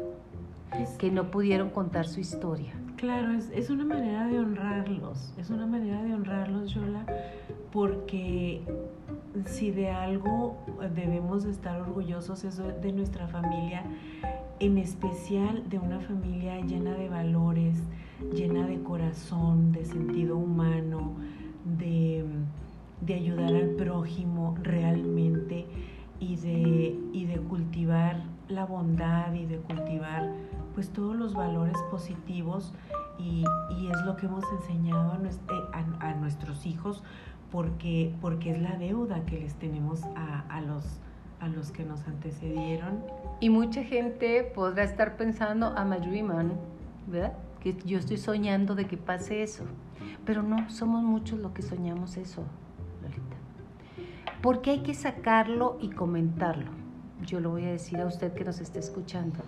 que 0.98 1.10
no 1.10 1.30
pudieron 1.30 1.70
contar 1.70 2.06
su 2.06 2.20
historia. 2.20 2.72
Claro, 3.04 3.32
es, 3.34 3.68
una 3.68 3.84
manera 3.84 4.26
de 4.28 4.38
honrarlos, 4.38 5.34
es 5.36 5.50
una 5.50 5.66
manera 5.66 6.02
de 6.02 6.14
honrarlos, 6.14 6.72
Yola, 6.72 7.04
porque 7.70 8.62
si 9.44 9.70
de 9.70 9.90
algo 9.90 10.56
debemos 10.94 11.44
estar 11.44 11.82
orgullosos 11.82 12.44
es 12.44 12.56
de 12.56 12.92
nuestra 12.92 13.28
familia, 13.28 13.84
en 14.58 14.78
especial 14.78 15.68
de 15.68 15.78
una 15.78 16.00
familia 16.00 16.58
llena 16.62 16.94
de 16.94 17.10
valores, 17.10 17.76
llena 18.32 18.66
de 18.66 18.82
corazón, 18.82 19.72
de 19.72 19.84
sentido 19.84 20.38
humano, 20.38 21.12
de, 21.78 22.24
de 23.02 23.14
ayudar 23.14 23.54
al 23.54 23.68
prójimo 23.72 24.56
realmente 24.62 25.66
y 26.20 26.36
de, 26.36 26.98
y 27.12 27.26
de 27.26 27.36
cultivar 27.36 28.22
la 28.48 28.64
bondad 28.64 29.34
y 29.34 29.44
de 29.44 29.58
cultivar 29.58 30.32
pues 30.74 30.90
todos 30.90 31.16
los 31.16 31.34
valores 31.34 31.76
positivos 31.90 32.72
y, 33.18 33.44
es 33.90 34.02
lo 34.04 34.16
que 34.16 34.26
hemos 34.26 34.44
enseñado 34.52 35.12
a, 35.12 35.16
eh, 35.16 35.96
a, 36.00 36.14
nuestros 36.14 36.66
hijos 36.66 37.02
porque, 37.50 38.12
porque 38.20 38.50
es 38.50 38.60
la 38.60 38.76
deuda 38.76 39.24
que 39.24 39.38
les 39.38 39.54
tenemos 39.54 40.02
a, 40.16 40.40
a, 40.48 40.60
los, 40.60 40.84
a 41.40 41.48
los 41.48 41.70
que 41.70 41.84
nos 41.84 42.06
antecedieron. 42.08 43.04
Y 43.40 43.50
mucha 43.50 43.84
gente 43.84 44.42
podrá 44.42 44.82
estar 44.82 45.16
pensando, 45.16 45.66
a 45.76 45.84
dreamer, 45.84 46.46
¿verdad? 47.06 47.34
Que 47.60 47.76
yo 47.84 47.98
estoy 47.98 48.16
soñando 48.16 48.74
de 48.74 48.86
que 48.86 48.96
pase 48.96 49.42
eso. 49.42 49.64
Pero 50.24 50.42
no, 50.42 50.68
somos 50.70 51.02
muchos 51.02 51.38
los 51.38 51.52
que 51.52 51.62
soñamos 51.62 52.16
eso, 52.16 52.42
Lolita. 53.02 53.36
Porque 54.42 54.70
hay 54.70 54.82
que 54.82 54.94
sacarlo 54.94 55.78
y 55.80 55.90
comentarlo. 55.90 56.83
Yo 57.22 57.40
lo 57.40 57.50
voy 57.50 57.64
a 57.64 57.70
decir 57.70 58.00
a 58.00 58.06
usted 58.06 58.32
que 58.34 58.44
nos 58.44 58.60
está 58.60 58.78
escuchando. 58.78 59.40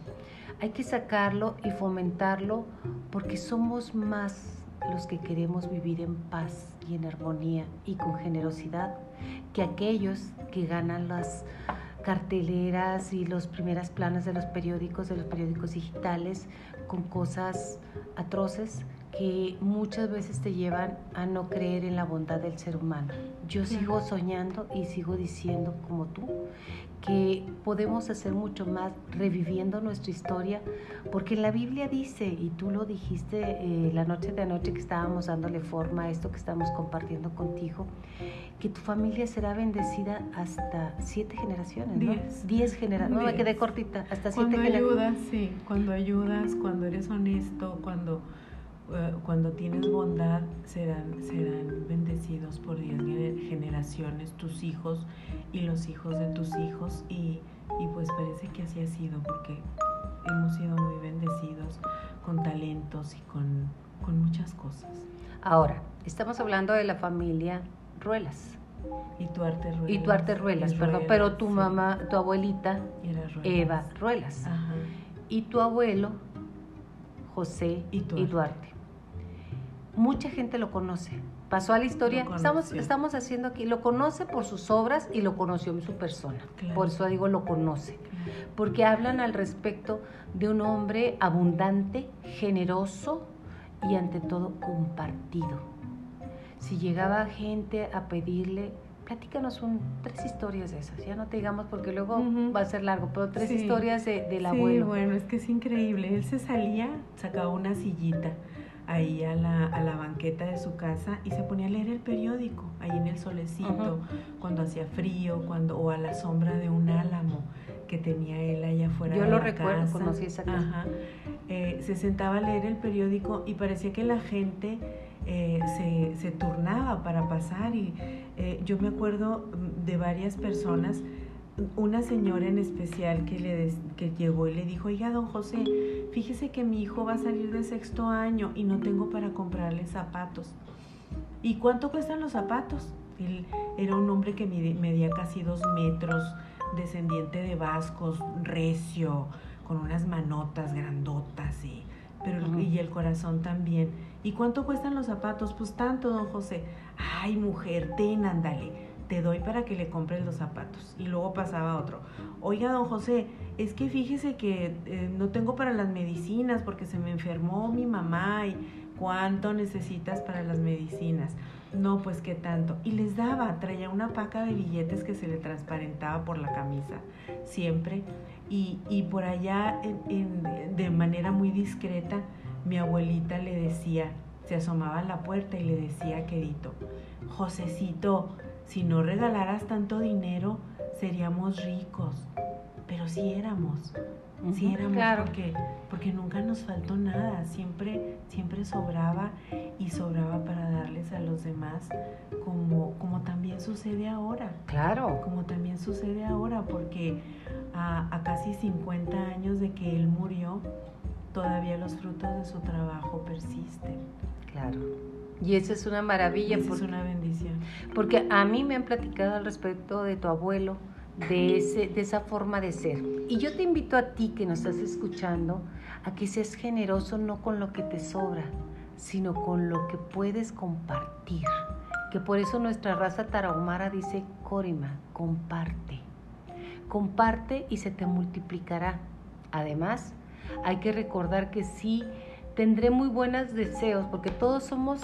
Hay 0.60 0.70
que 0.70 0.82
sacarlo 0.82 1.56
y 1.64 1.70
fomentarlo 1.70 2.64
porque 3.10 3.36
somos 3.36 3.94
más 3.94 4.62
los 4.92 5.06
que 5.06 5.18
queremos 5.18 5.70
vivir 5.70 6.00
en 6.00 6.14
paz 6.14 6.68
y 6.88 6.94
en 6.94 7.04
armonía 7.04 7.64
y 7.84 7.96
con 7.96 8.16
generosidad 8.16 8.94
que 9.52 9.62
aquellos 9.62 10.20
que 10.52 10.66
ganan 10.66 11.08
las 11.08 11.44
carteleras 12.04 13.12
y 13.12 13.24
los 13.24 13.48
primeras 13.48 13.90
planas 13.90 14.24
de 14.24 14.32
los 14.32 14.44
periódicos, 14.46 15.08
de 15.08 15.16
los 15.16 15.26
periódicos 15.26 15.72
digitales, 15.72 16.46
con 16.86 17.02
cosas 17.02 17.80
atroces 18.14 18.82
que 19.18 19.56
muchas 19.60 20.10
veces 20.10 20.40
te 20.40 20.52
llevan 20.52 20.98
a 21.14 21.26
no 21.26 21.48
creer 21.48 21.84
en 21.84 21.96
la 21.96 22.04
bondad 22.04 22.40
del 22.40 22.58
ser 22.58 22.76
humano. 22.76 23.12
Yo 23.48 23.64
sigo 23.64 24.00
soñando 24.00 24.66
y 24.74 24.84
sigo 24.84 25.16
diciendo 25.16 25.74
como 25.88 26.06
tú 26.06 26.26
que 27.06 27.44
podemos 27.64 28.10
hacer 28.10 28.32
mucho 28.32 28.66
más 28.66 28.92
reviviendo 29.12 29.80
nuestra 29.80 30.10
historia, 30.10 30.60
porque 31.12 31.34
en 31.34 31.42
la 31.42 31.52
Biblia 31.52 31.88
dice, 31.88 32.26
y 32.26 32.50
tú 32.56 32.70
lo 32.70 32.84
dijiste 32.84 33.40
eh, 33.42 33.90
la 33.94 34.04
noche 34.04 34.32
de 34.32 34.42
anoche 34.42 34.72
que 34.72 34.80
estábamos 34.80 35.26
dándole 35.26 35.60
forma 35.60 36.04
a 36.04 36.10
esto 36.10 36.30
que 36.32 36.36
estamos 36.36 36.68
compartiendo 36.72 37.30
contigo, 37.30 37.86
que 38.58 38.68
tu 38.68 38.80
familia 38.80 39.26
será 39.28 39.54
bendecida 39.54 40.22
hasta 40.34 40.94
siete 40.98 41.36
generaciones, 41.36 41.96
¿no? 41.96 42.12
Diez. 42.12 42.46
Diez 42.46 42.74
generaciones. 42.74 43.24
No, 43.24 43.30
me 43.30 43.36
quedé 43.36 43.56
cortita, 43.56 44.00
hasta 44.10 44.32
siete 44.32 44.34
Cuando 44.34 44.56
generaciones. 44.56 45.06
ayudas, 45.06 45.16
sí, 45.30 45.52
cuando 45.68 45.92
ayudas, 45.92 46.54
cuando 46.60 46.86
eres 46.86 47.08
honesto, 47.08 47.78
cuando, 47.82 48.22
cuando 49.24 49.50
tienes 49.52 49.90
bondad, 49.90 50.42
serán, 50.64 51.22
serán 51.22 51.86
bendecidos 51.88 52.58
por 52.60 52.78
diez 52.78 52.96
gener- 53.00 53.48
generaciones 53.48 54.32
tus 54.34 54.62
hijos 54.62 55.06
y 55.52 55.60
los 55.62 55.88
hijos 55.88 56.18
de 56.18 56.26
tus 56.28 56.56
hijos 56.56 57.04
y, 57.08 57.40
y 57.80 57.86
pues 57.94 58.08
parece 58.16 58.48
que 58.48 58.62
así 58.62 58.80
ha 58.80 58.86
sido 58.86 59.20
porque 59.22 59.58
hemos 60.28 60.54
sido 60.54 60.76
muy 60.76 60.98
bendecidos 61.00 61.80
con 62.24 62.42
talentos 62.42 63.14
y 63.16 63.20
con, 63.32 63.68
con 64.04 64.20
muchas 64.22 64.54
cosas. 64.54 64.90
Ahora, 65.42 65.82
estamos 66.04 66.38
hablando 66.40 66.72
de 66.72 66.84
la 66.84 66.94
familia 66.96 67.62
Ruelas. 68.00 68.56
Y 69.18 69.26
tu 69.28 69.42
arte 69.42 69.72
ruedas. 69.72 69.90
Y 69.90 69.98
tu 69.98 70.10
arte 70.12 70.34
Ruelas, 70.36 70.72
y 70.72 70.76
perdón, 70.76 71.02
pero 71.08 71.32
tu 71.36 71.46
sí, 71.48 71.52
mamá, 71.54 71.98
tu 72.08 72.14
abuelita, 72.16 72.78
era. 73.02 73.22
Eva 73.42 73.82
Ruelas. 73.98 74.46
Ajá. 74.46 74.74
y 75.28 75.42
tu 75.42 75.60
abuelo 75.60 76.10
José 77.34 77.84
Y 77.90 78.00
Duarte. 78.00 78.26
Duarte. 78.26 78.68
Mucha 79.96 80.28
gente 80.28 80.58
lo 80.58 80.70
conoce. 80.70 81.12
Pasó 81.48 81.72
a 81.72 81.78
la 81.78 81.84
historia. 81.84 82.26
Estamos, 82.36 82.72
estamos 82.72 83.14
haciendo 83.14 83.48
aquí. 83.48 83.64
Lo 83.64 83.80
conoce 83.80 84.26
por 84.26 84.44
sus 84.44 84.70
obras 84.70 85.08
y 85.12 85.22
lo 85.22 85.36
conoció 85.36 85.72
en 85.72 85.80
su 85.80 85.92
persona. 85.92 86.38
Claro. 86.56 86.74
Por 86.74 86.88
eso 86.88 87.06
digo 87.06 87.28
lo 87.28 87.44
conoce. 87.44 87.96
Claro. 87.96 88.48
Porque 88.56 88.84
hablan 88.84 89.20
al 89.20 89.32
respecto 89.32 90.00
de 90.34 90.50
un 90.50 90.60
hombre 90.60 91.16
abundante, 91.20 92.08
generoso 92.24 93.26
y 93.88 93.94
ante 93.94 94.20
todo 94.20 94.52
compartido. 94.60 95.60
Si 96.58 96.78
llegaba 96.78 97.24
gente 97.26 97.88
a 97.94 98.08
pedirle, 98.08 98.72
platícanos 99.04 99.62
un, 99.62 99.80
tres 100.02 100.24
historias 100.26 100.72
de 100.72 100.78
esas. 100.80 101.06
Ya 101.06 101.14
no 101.14 101.26
te 101.26 101.36
digamos 101.36 101.66
porque 101.70 101.92
luego 101.92 102.20
va 102.54 102.60
a 102.60 102.64
ser 102.64 102.82
largo, 102.82 103.10
pero 103.14 103.30
tres 103.30 103.48
Sí. 103.48 103.54
historias 103.54 104.04
de- 104.04 104.22
del 104.28 104.40
Sí, 104.40 104.46
abuelo. 104.46 104.86
bueno, 104.86 105.14
es 105.14 105.24
que 105.24 105.36
es 105.36 105.48
increíble. 105.48 106.14
Él 106.14 106.24
se 106.24 106.38
salía, 106.38 106.88
sacaba 107.16 107.48
una 107.48 107.74
sillita 107.74 108.32
ahí 108.86 109.24
a 109.24 109.34
la, 109.34 109.66
a 109.66 109.82
la 109.82 109.96
banqueta 109.96 110.46
de 110.46 110.58
su 110.58 110.76
casa 110.76 111.18
y 111.24 111.30
se 111.30 111.42
ponía 111.42 111.66
a 111.66 111.70
leer 111.70 111.88
el 111.88 111.98
periódico, 111.98 112.64
ahí 112.80 112.90
en 112.90 113.06
el 113.06 113.18
solecito, 113.18 114.00
cuando 114.40 114.62
hacía 114.62 114.86
frío, 114.86 115.42
cuando, 115.46 115.78
o 115.78 115.90
a 115.90 115.98
la 115.98 116.14
sombra 116.14 116.56
de 116.56 116.70
un 116.70 116.88
álamo 116.88 117.40
que 117.88 117.98
tenía 117.98 118.40
él 118.40 118.64
allá 118.64 118.88
afuera 118.88 119.16
Yo 119.16 119.22
de 119.24 119.30
lo 119.30 119.38
la 119.38 119.44
recuerdo, 119.44 119.80
casa. 119.82 119.92
conocí 119.92 120.24
esa 120.26 120.42
casa. 120.44 120.58
Ajá. 120.58 120.86
Eh, 121.48 121.78
se 121.82 121.94
sentaba 121.96 122.38
a 122.38 122.40
leer 122.40 122.66
el 122.66 122.76
periódico 122.76 123.44
y 123.46 123.54
parecía 123.54 123.92
que 123.92 124.02
la 124.02 124.18
gente 124.18 124.78
eh, 125.26 125.60
se, 125.76 126.16
se 126.20 126.30
turnaba 126.32 127.02
para 127.04 127.28
pasar 127.28 127.74
y 127.74 127.94
eh, 128.36 128.60
yo 128.64 128.78
me 128.78 128.88
acuerdo 128.88 129.46
mm, 129.52 129.84
de 129.84 129.96
varias 129.96 130.36
personas 130.36 131.02
una 131.76 132.02
señora 132.02 132.46
en 132.46 132.58
especial 132.58 133.24
que, 133.24 133.38
le 133.40 133.56
des- 133.56 133.78
que 133.96 134.10
llegó 134.10 134.46
y 134.46 134.54
le 134.54 134.64
dijo, 134.66 134.88
oiga, 134.88 135.10
don 135.10 135.26
José, 135.26 135.64
fíjese 136.12 136.50
que 136.50 136.64
mi 136.64 136.82
hijo 136.82 137.04
va 137.04 137.14
a 137.14 137.18
salir 137.18 137.50
de 137.50 137.62
sexto 137.64 138.06
año 138.08 138.52
y 138.54 138.64
no 138.64 138.78
tengo 138.78 139.08
para 139.08 139.30
comprarle 139.30 139.86
zapatos. 139.86 140.52
¿Y 141.42 141.54
cuánto 141.56 141.90
cuestan 141.90 142.20
los 142.20 142.32
zapatos? 142.32 142.88
Él 143.18 143.46
era 143.78 143.96
un 143.96 144.08
hombre 144.10 144.34
que 144.34 144.46
medía 144.46 145.08
casi 145.10 145.42
dos 145.42 145.62
metros, 145.74 146.22
descendiente 146.76 147.40
de 147.42 147.54
vascos, 147.54 148.18
recio, 148.42 149.28
con 149.66 149.78
unas 149.78 150.06
manotas 150.06 150.74
grandotas 150.74 151.64
y, 151.64 151.82
pero, 152.22 152.38
el- 152.38 152.50
Ujú. 152.50 152.58
y 152.60 152.78
el 152.78 152.90
corazón 152.90 153.40
también. 153.40 153.90
¿Y 154.22 154.32
cuánto 154.32 154.66
cuestan 154.66 154.94
los 154.94 155.06
zapatos? 155.06 155.54
Pues 155.54 155.72
tanto, 155.74 156.10
don 156.10 156.26
José. 156.26 156.64
Ay, 157.22 157.36
mujer, 157.36 157.92
ten, 157.96 158.26
ándale 158.26 158.85
te 159.08 159.22
doy 159.22 159.40
para 159.40 159.64
que 159.64 159.76
le 159.76 159.88
compres 159.88 160.24
los 160.24 160.36
zapatos. 160.36 160.94
Y 160.98 161.06
luego 161.06 161.32
pasaba 161.32 161.78
otro. 161.78 162.00
Oiga, 162.40 162.72
don 162.72 162.86
José, 162.86 163.26
es 163.58 163.74
que 163.74 163.88
fíjese 163.88 164.36
que 164.36 164.76
eh, 164.86 165.10
no 165.16 165.28
tengo 165.28 165.56
para 165.56 165.72
las 165.72 165.88
medicinas 165.88 166.62
porque 166.62 166.86
se 166.86 166.98
me 166.98 167.10
enfermó 167.10 167.68
mi 167.72 167.86
mamá 167.86 168.46
y 168.46 168.56
cuánto 168.98 169.52
necesitas 169.52 170.20
para 170.20 170.42
las 170.42 170.58
medicinas. 170.58 171.34
No, 171.72 171.98
pues 171.98 172.20
qué 172.20 172.34
tanto. 172.34 172.76
Y 172.84 172.92
les 172.92 173.16
daba, 173.16 173.58
traía 173.60 173.90
una 173.90 174.08
paca 174.08 174.44
de 174.44 174.54
billetes 174.54 175.04
que 175.04 175.14
se 175.14 175.26
le 175.26 175.36
transparentaba 175.36 176.24
por 176.24 176.38
la 176.38 176.52
camisa, 176.52 176.96
siempre. 177.44 178.02
Y, 178.48 178.78
y 178.88 179.02
por 179.02 179.24
allá, 179.24 179.80
de 180.76 180.90
manera 180.90 181.32
muy 181.32 181.50
discreta, 181.50 182.22
mi 182.64 182.78
abuelita 182.78 183.38
le 183.38 183.54
decía, 183.60 184.12
se 184.46 184.54
asomaba 184.54 185.00
a 185.00 185.04
la 185.04 185.22
puerta 185.22 185.58
y 185.58 185.64
le 185.64 185.76
decía 185.76 186.26
quedito, 186.26 186.72
Josecito, 187.28 188.36
si 188.66 188.82
no 188.84 189.02
regalaras 189.02 189.64
tanto 189.66 189.98
dinero, 190.00 190.58
seríamos 191.00 191.64
ricos. 191.64 192.14
Pero 192.86 193.08
sí 193.08 193.32
éramos, 193.32 193.92
sí 194.54 194.66
Ujú, 194.66 194.74
éramos 194.74 194.92
claro. 194.92 195.24
porque, 195.24 195.52
porque 195.90 196.12
nunca 196.12 196.40
nos 196.40 196.60
faltó 196.60 196.96
nada, 196.96 197.44
siempre, 197.44 198.16
siempre 198.28 198.64
sobraba 198.64 199.30
y 199.78 199.90
sobraba 199.90 200.44
para 200.44 200.70
darles 200.70 201.12
a 201.12 201.18
los 201.20 201.42
demás, 201.42 201.88
como, 202.44 202.92
como 202.98 203.22
también 203.22 203.60
sucede 203.60 204.08
ahora, 204.08 204.52
Claro. 204.66 205.20
como 205.24 205.44
también 205.44 205.78
sucede 205.78 206.24
ahora, 206.24 206.62
porque 206.62 207.20
a, 207.74 208.06
a 208.14 208.22
casi 208.22 208.54
50 208.54 209.16
años 209.16 209.58
de 209.58 209.72
que 209.72 209.96
él 209.96 210.06
murió, 210.06 210.60
todavía 211.34 211.76
los 211.76 211.96
frutos 211.96 212.30
de 212.38 212.44
su 212.44 212.60
trabajo 212.60 213.22
persisten. 213.26 213.96
Claro. 214.52 214.78
Y 215.42 215.56
eso 215.56 215.72
es 215.72 215.86
una 215.86 216.02
maravilla 216.02 216.56
Esa 216.56 216.64
es 216.64 216.68
porque, 216.68 216.84
una 216.84 217.02
bendición. 217.02 217.60
porque 217.94 218.26
a 218.30 218.44
mí 218.44 218.64
me 218.64 218.76
han 218.76 218.84
platicado 218.84 219.34
al 219.34 219.44
respecto 219.44 220.02
de 220.02 220.16
tu 220.16 220.28
abuelo, 220.28 220.76
de, 221.28 221.56
ese, 221.58 221.88
de 221.88 222.00
esa 222.00 222.20
forma 222.20 222.60
de 222.60 222.72
ser. 222.72 223.02
Y 223.28 223.38
yo 223.38 223.54
te 223.54 223.62
invito 223.62 223.96
a 223.96 224.14
ti 224.14 224.32
que 224.36 224.46
nos 224.46 224.60
estás 224.60 224.76
escuchando 224.76 225.62
a 226.04 226.14
que 226.14 226.26
seas 226.26 226.54
generoso 226.54 227.18
no 227.18 227.42
con 227.42 227.58
lo 227.58 227.72
que 227.72 227.82
te 227.82 227.98
sobra, 228.00 228.44
sino 228.96 229.34
con 229.34 229.68
lo 229.68 229.88
que 229.88 229.96
puedes 229.96 230.52
compartir. 230.52 231.44
Que 232.12 232.20
por 232.20 232.38
eso 232.38 232.58
nuestra 232.58 232.94
raza 232.94 233.26
tarahumara 233.26 233.90
dice, 233.90 234.22
Corima, 234.44 234.98
comparte. 235.12 236.00
Comparte 236.88 237.66
y 237.68 237.78
se 237.78 237.90
te 237.90 238.06
multiplicará. 238.06 239.00
Además, 239.50 240.12
hay 240.64 240.76
que 240.76 240.92
recordar 240.92 241.50
que 241.50 241.64
sí 241.64 242.04
tendré 242.56 242.90
muy 242.90 243.08
buenos 243.08 243.54
deseos, 243.54 244.06
porque 244.06 244.30
todos 244.30 244.64
somos 244.64 245.00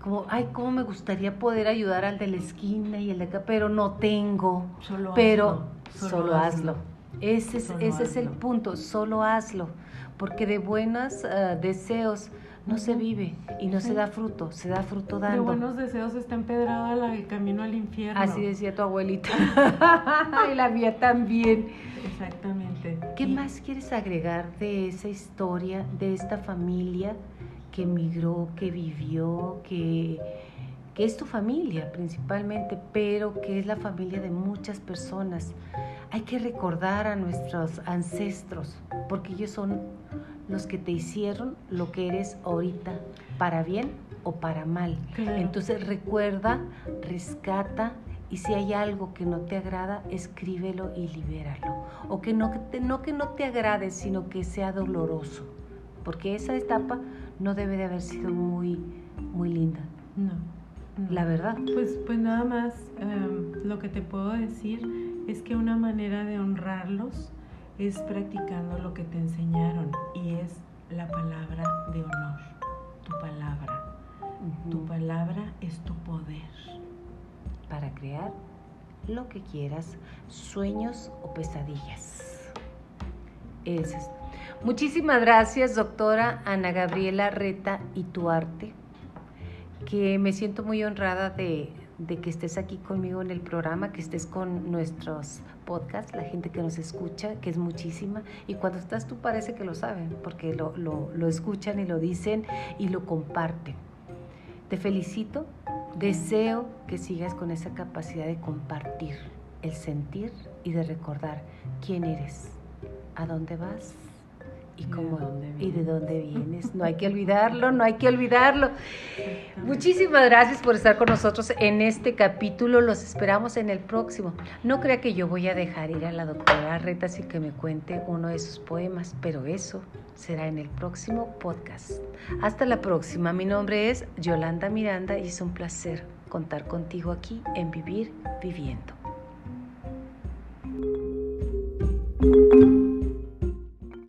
como, 0.00 0.26
ay, 0.28 0.48
cómo 0.52 0.70
me 0.70 0.82
gustaría 0.82 1.38
poder 1.38 1.66
ayudar 1.66 2.04
al 2.04 2.18
de 2.18 2.26
la 2.26 2.36
esquina 2.36 2.98
y 2.98 3.10
el 3.10 3.18
de 3.18 3.24
acá, 3.24 3.42
pero 3.46 3.68
no 3.68 3.92
tengo. 3.92 4.66
Solo 4.80 5.12
pero 5.14 5.64
hazlo, 5.88 6.08
solo, 6.08 6.36
hazlo. 6.36 6.76
Ese, 7.20 7.58
es, 7.58 7.64
Solo 7.64 7.78
ese 7.80 8.02
es 8.04 8.16
el 8.16 8.28
punto, 8.28 8.76
solo 8.76 9.22
hazlo, 9.22 9.68
porque 10.16 10.46
de 10.46 10.58
buenos 10.58 11.24
eh, 11.24 11.58
deseos 11.60 12.30
no 12.66 12.78
se 12.78 12.94
vive 12.94 13.34
y 13.60 13.66
no 13.66 13.80
se 13.80 13.94
da 13.94 14.06
fruto, 14.06 14.52
se 14.52 14.68
da 14.68 14.82
fruto 14.82 15.18
De 15.18 15.28
dando. 15.28 15.44
buenos 15.44 15.76
deseos 15.76 16.14
está 16.14 16.34
empedrado 16.34 17.06
el 17.06 17.26
camino 17.26 17.62
al 17.62 17.74
infierno. 17.74 18.20
Así 18.20 18.40
decía 18.40 18.74
tu 18.74 18.82
abuelita. 18.82 19.28
y 20.52 20.54
la 20.54 20.68
mía 20.68 20.98
también. 20.98 21.68
Exactamente. 22.04 22.71
¿Qué 23.16 23.26
más 23.26 23.60
quieres 23.60 23.92
agregar 23.92 24.56
de 24.58 24.88
esa 24.88 25.08
historia, 25.08 25.84
de 25.98 26.14
esta 26.14 26.38
familia 26.38 27.14
que 27.70 27.82
emigró, 27.82 28.48
que 28.56 28.70
vivió, 28.70 29.60
que, 29.68 30.18
que 30.94 31.04
es 31.04 31.16
tu 31.18 31.26
familia 31.26 31.92
principalmente, 31.92 32.78
pero 32.92 33.38
que 33.40 33.58
es 33.58 33.66
la 33.66 33.76
familia 33.76 34.20
de 34.20 34.30
muchas 34.30 34.80
personas? 34.80 35.52
Hay 36.10 36.22
que 36.22 36.38
recordar 36.38 37.06
a 37.06 37.14
nuestros 37.14 37.80
ancestros, 37.84 38.76
porque 39.08 39.34
ellos 39.34 39.50
son 39.50 39.80
los 40.48 40.66
que 40.66 40.78
te 40.78 40.92
hicieron 40.92 41.56
lo 41.68 41.92
que 41.92 42.08
eres 42.08 42.38
ahorita, 42.44 42.92
para 43.36 43.62
bien 43.62 43.90
o 44.24 44.36
para 44.36 44.64
mal. 44.64 44.96
Claro. 45.14 45.36
Entonces 45.36 45.86
recuerda, 45.86 46.60
rescata 47.02 47.92
y 48.32 48.38
si 48.38 48.54
hay 48.54 48.72
algo 48.72 49.12
que 49.12 49.26
no 49.26 49.40
te 49.40 49.58
agrada, 49.58 50.02
escríbelo 50.08 50.90
y 50.96 51.06
libéralo. 51.06 51.84
O 52.08 52.22
que 52.22 52.32
no, 52.32 52.50
no 52.80 53.02
que 53.02 53.12
no 53.12 53.28
te 53.28 53.44
agrade, 53.44 53.90
sino 53.90 54.30
que 54.30 54.42
sea 54.42 54.72
doloroso. 54.72 55.44
Porque 56.02 56.34
esa 56.34 56.56
etapa 56.56 56.98
no 57.38 57.54
debe 57.54 57.76
de 57.76 57.84
haber 57.84 58.00
sido 58.00 58.30
muy, 58.30 58.80
muy 59.34 59.52
linda. 59.52 59.80
No, 60.16 60.32
la 61.10 61.26
verdad. 61.26 61.58
Pues, 61.74 61.98
pues 62.06 62.18
nada 62.18 62.42
más, 62.44 62.74
em, 63.00 63.52
lo 63.64 63.78
que 63.78 63.90
te 63.90 64.00
puedo 64.00 64.30
decir 64.30 64.80
es 65.28 65.42
que 65.42 65.54
una 65.54 65.76
manera 65.76 66.24
de 66.24 66.38
honrarlos 66.38 67.30
es 67.78 67.98
practicando 68.00 68.78
lo 68.78 68.94
que 68.94 69.04
te 69.04 69.18
enseñaron 69.18 69.90
y 70.14 70.36
es 70.36 70.56
la 70.90 71.06
palabra 71.06 71.64
de 71.92 72.02
honor, 72.02 72.40
tu 73.04 73.12
palabra. 73.20 73.98
Tu 74.70 74.84
palabra 74.86 75.52
es 75.60 75.78
tu 75.80 75.94
poder. 75.96 76.81
Para 77.72 77.88
crear 77.94 78.30
lo 79.08 79.30
que 79.30 79.40
quieras, 79.40 79.96
sueños 80.28 81.10
o 81.22 81.32
pesadillas. 81.32 82.52
Ese 83.64 83.96
es. 83.96 84.10
Muchísimas 84.62 85.22
gracias, 85.22 85.74
doctora 85.74 86.42
Ana 86.44 86.70
Gabriela 86.72 87.30
Reta 87.30 87.80
y 87.94 88.02
tu 88.02 88.28
arte, 88.28 88.74
que 89.86 90.18
me 90.18 90.34
siento 90.34 90.64
muy 90.64 90.84
honrada 90.84 91.30
de, 91.30 91.70
de 91.96 92.18
que 92.18 92.28
estés 92.28 92.58
aquí 92.58 92.76
conmigo 92.76 93.22
en 93.22 93.30
el 93.30 93.40
programa, 93.40 93.90
que 93.90 94.02
estés 94.02 94.26
con 94.26 94.70
nuestros 94.70 95.40
podcasts, 95.64 96.14
la 96.14 96.24
gente 96.24 96.50
que 96.50 96.60
nos 96.60 96.76
escucha, 96.76 97.36
que 97.40 97.48
es 97.48 97.56
muchísima, 97.56 98.22
y 98.46 98.56
cuando 98.56 98.80
estás 98.80 99.06
tú 99.06 99.16
parece 99.16 99.54
que 99.54 99.64
lo 99.64 99.74
saben, 99.74 100.14
porque 100.22 100.52
lo, 100.52 100.76
lo, 100.76 101.10
lo 101.14 101.26
escuchan 101.26 101.80
y 101.80 101.86
lo 101.86 101.98
dicen 101.98 102.44
y 102.78 102.90
lo 102.90 103.06
comparten. 103.06 103.76
Te 104.68 104.76
felicito, 104.76 105.46
deseo 105.98 106.66
que 106.86 106.98
sigas 106.98 107.34
con 107.34 107.50
esa 107.50 107.70
capacidad 107.70 108.26
de 108.26 108.36
compartir 108.36 109.16
el 109.62 109.72
sentir 109.72 110.32
y 110.64 110.72
de 110.72 110.82
recordar 110.82 111.42
quién 111.84 112.04
eres, 112.04 112.48
a 113.14 113.26
dónde 113.26 113.56
vas 113.56 113.94
y 114.76 114.84
cómo 114.84 115.40
y 115.58 115.70
de 115.70 115.84
dónde 115.84 116.20
vienes. 116.20 116.74
No 116.74 116.84
hay 116.84 116.94
que 116.94 117.06
olvidarlo, 117.06 117.72
no 117.72 117.84
hay 117.84 117.94
que 117.94 118.08
olvidarlo. 118.08 118.70
Muchísimas 119.64 120.24
gracias 120.24 120.60
por 120.60 120.74
estar 120.74 120.96
con 120.96 121.06
nosotros 121.08 121.52
en 121.58 121.80
este 121.80 122.14
capítulo. 122.14 122.80
Los 122.80 123.02
esperamos 123.02 123.56
en 123.56 123.70
el 123.70 123.78
próximo. 123.78 124.32
No 124.64 124.80
crea 124.80 125.00
que 125.00 125.14
yo 125.14 125.28
voy 125.28 125.48
a 125.48 125.54
dejar 125.54 125.90
ir 125.90 126.04
a 126.04 126.12
la 126.12 126.24
doctora 126.24 126.78
Reta 126.78 127.08
sin 127.08 127.28
que 127.28 127.40
me 127.40 127.50
cuente 127.50 128.02
uno 128.06 128.28
de 128.28 128.38
sus 128.38 128.58
poemas, 128.58 129.14
pero 129.20 129.46
eso 129.46 129.82
será 130.14 130.46
en 130.46 130.58
el 130.58 130.68
próximo 130.68 131.36
podcast. 131.38 131.92
Hasta 132.42 132.64
la 132.64 132.80
próxima. 132.80 133.32
Mi 133.32 133.44
nombre 133.44 133.90
es 133.90 134.04
Yolanda 134.16 134.68
Miranda 134.68 135.18
y 135.18 135.28
es 135.28 135.40
un 135.40 135.52
placer 135.52 136.04
contar 136.28 136.66
contigo 136.66 137.12
aquí 137.12 137.42
en 137.54 137.70
Vivir 137.70 138.12
Viviendo. 138.42 138.94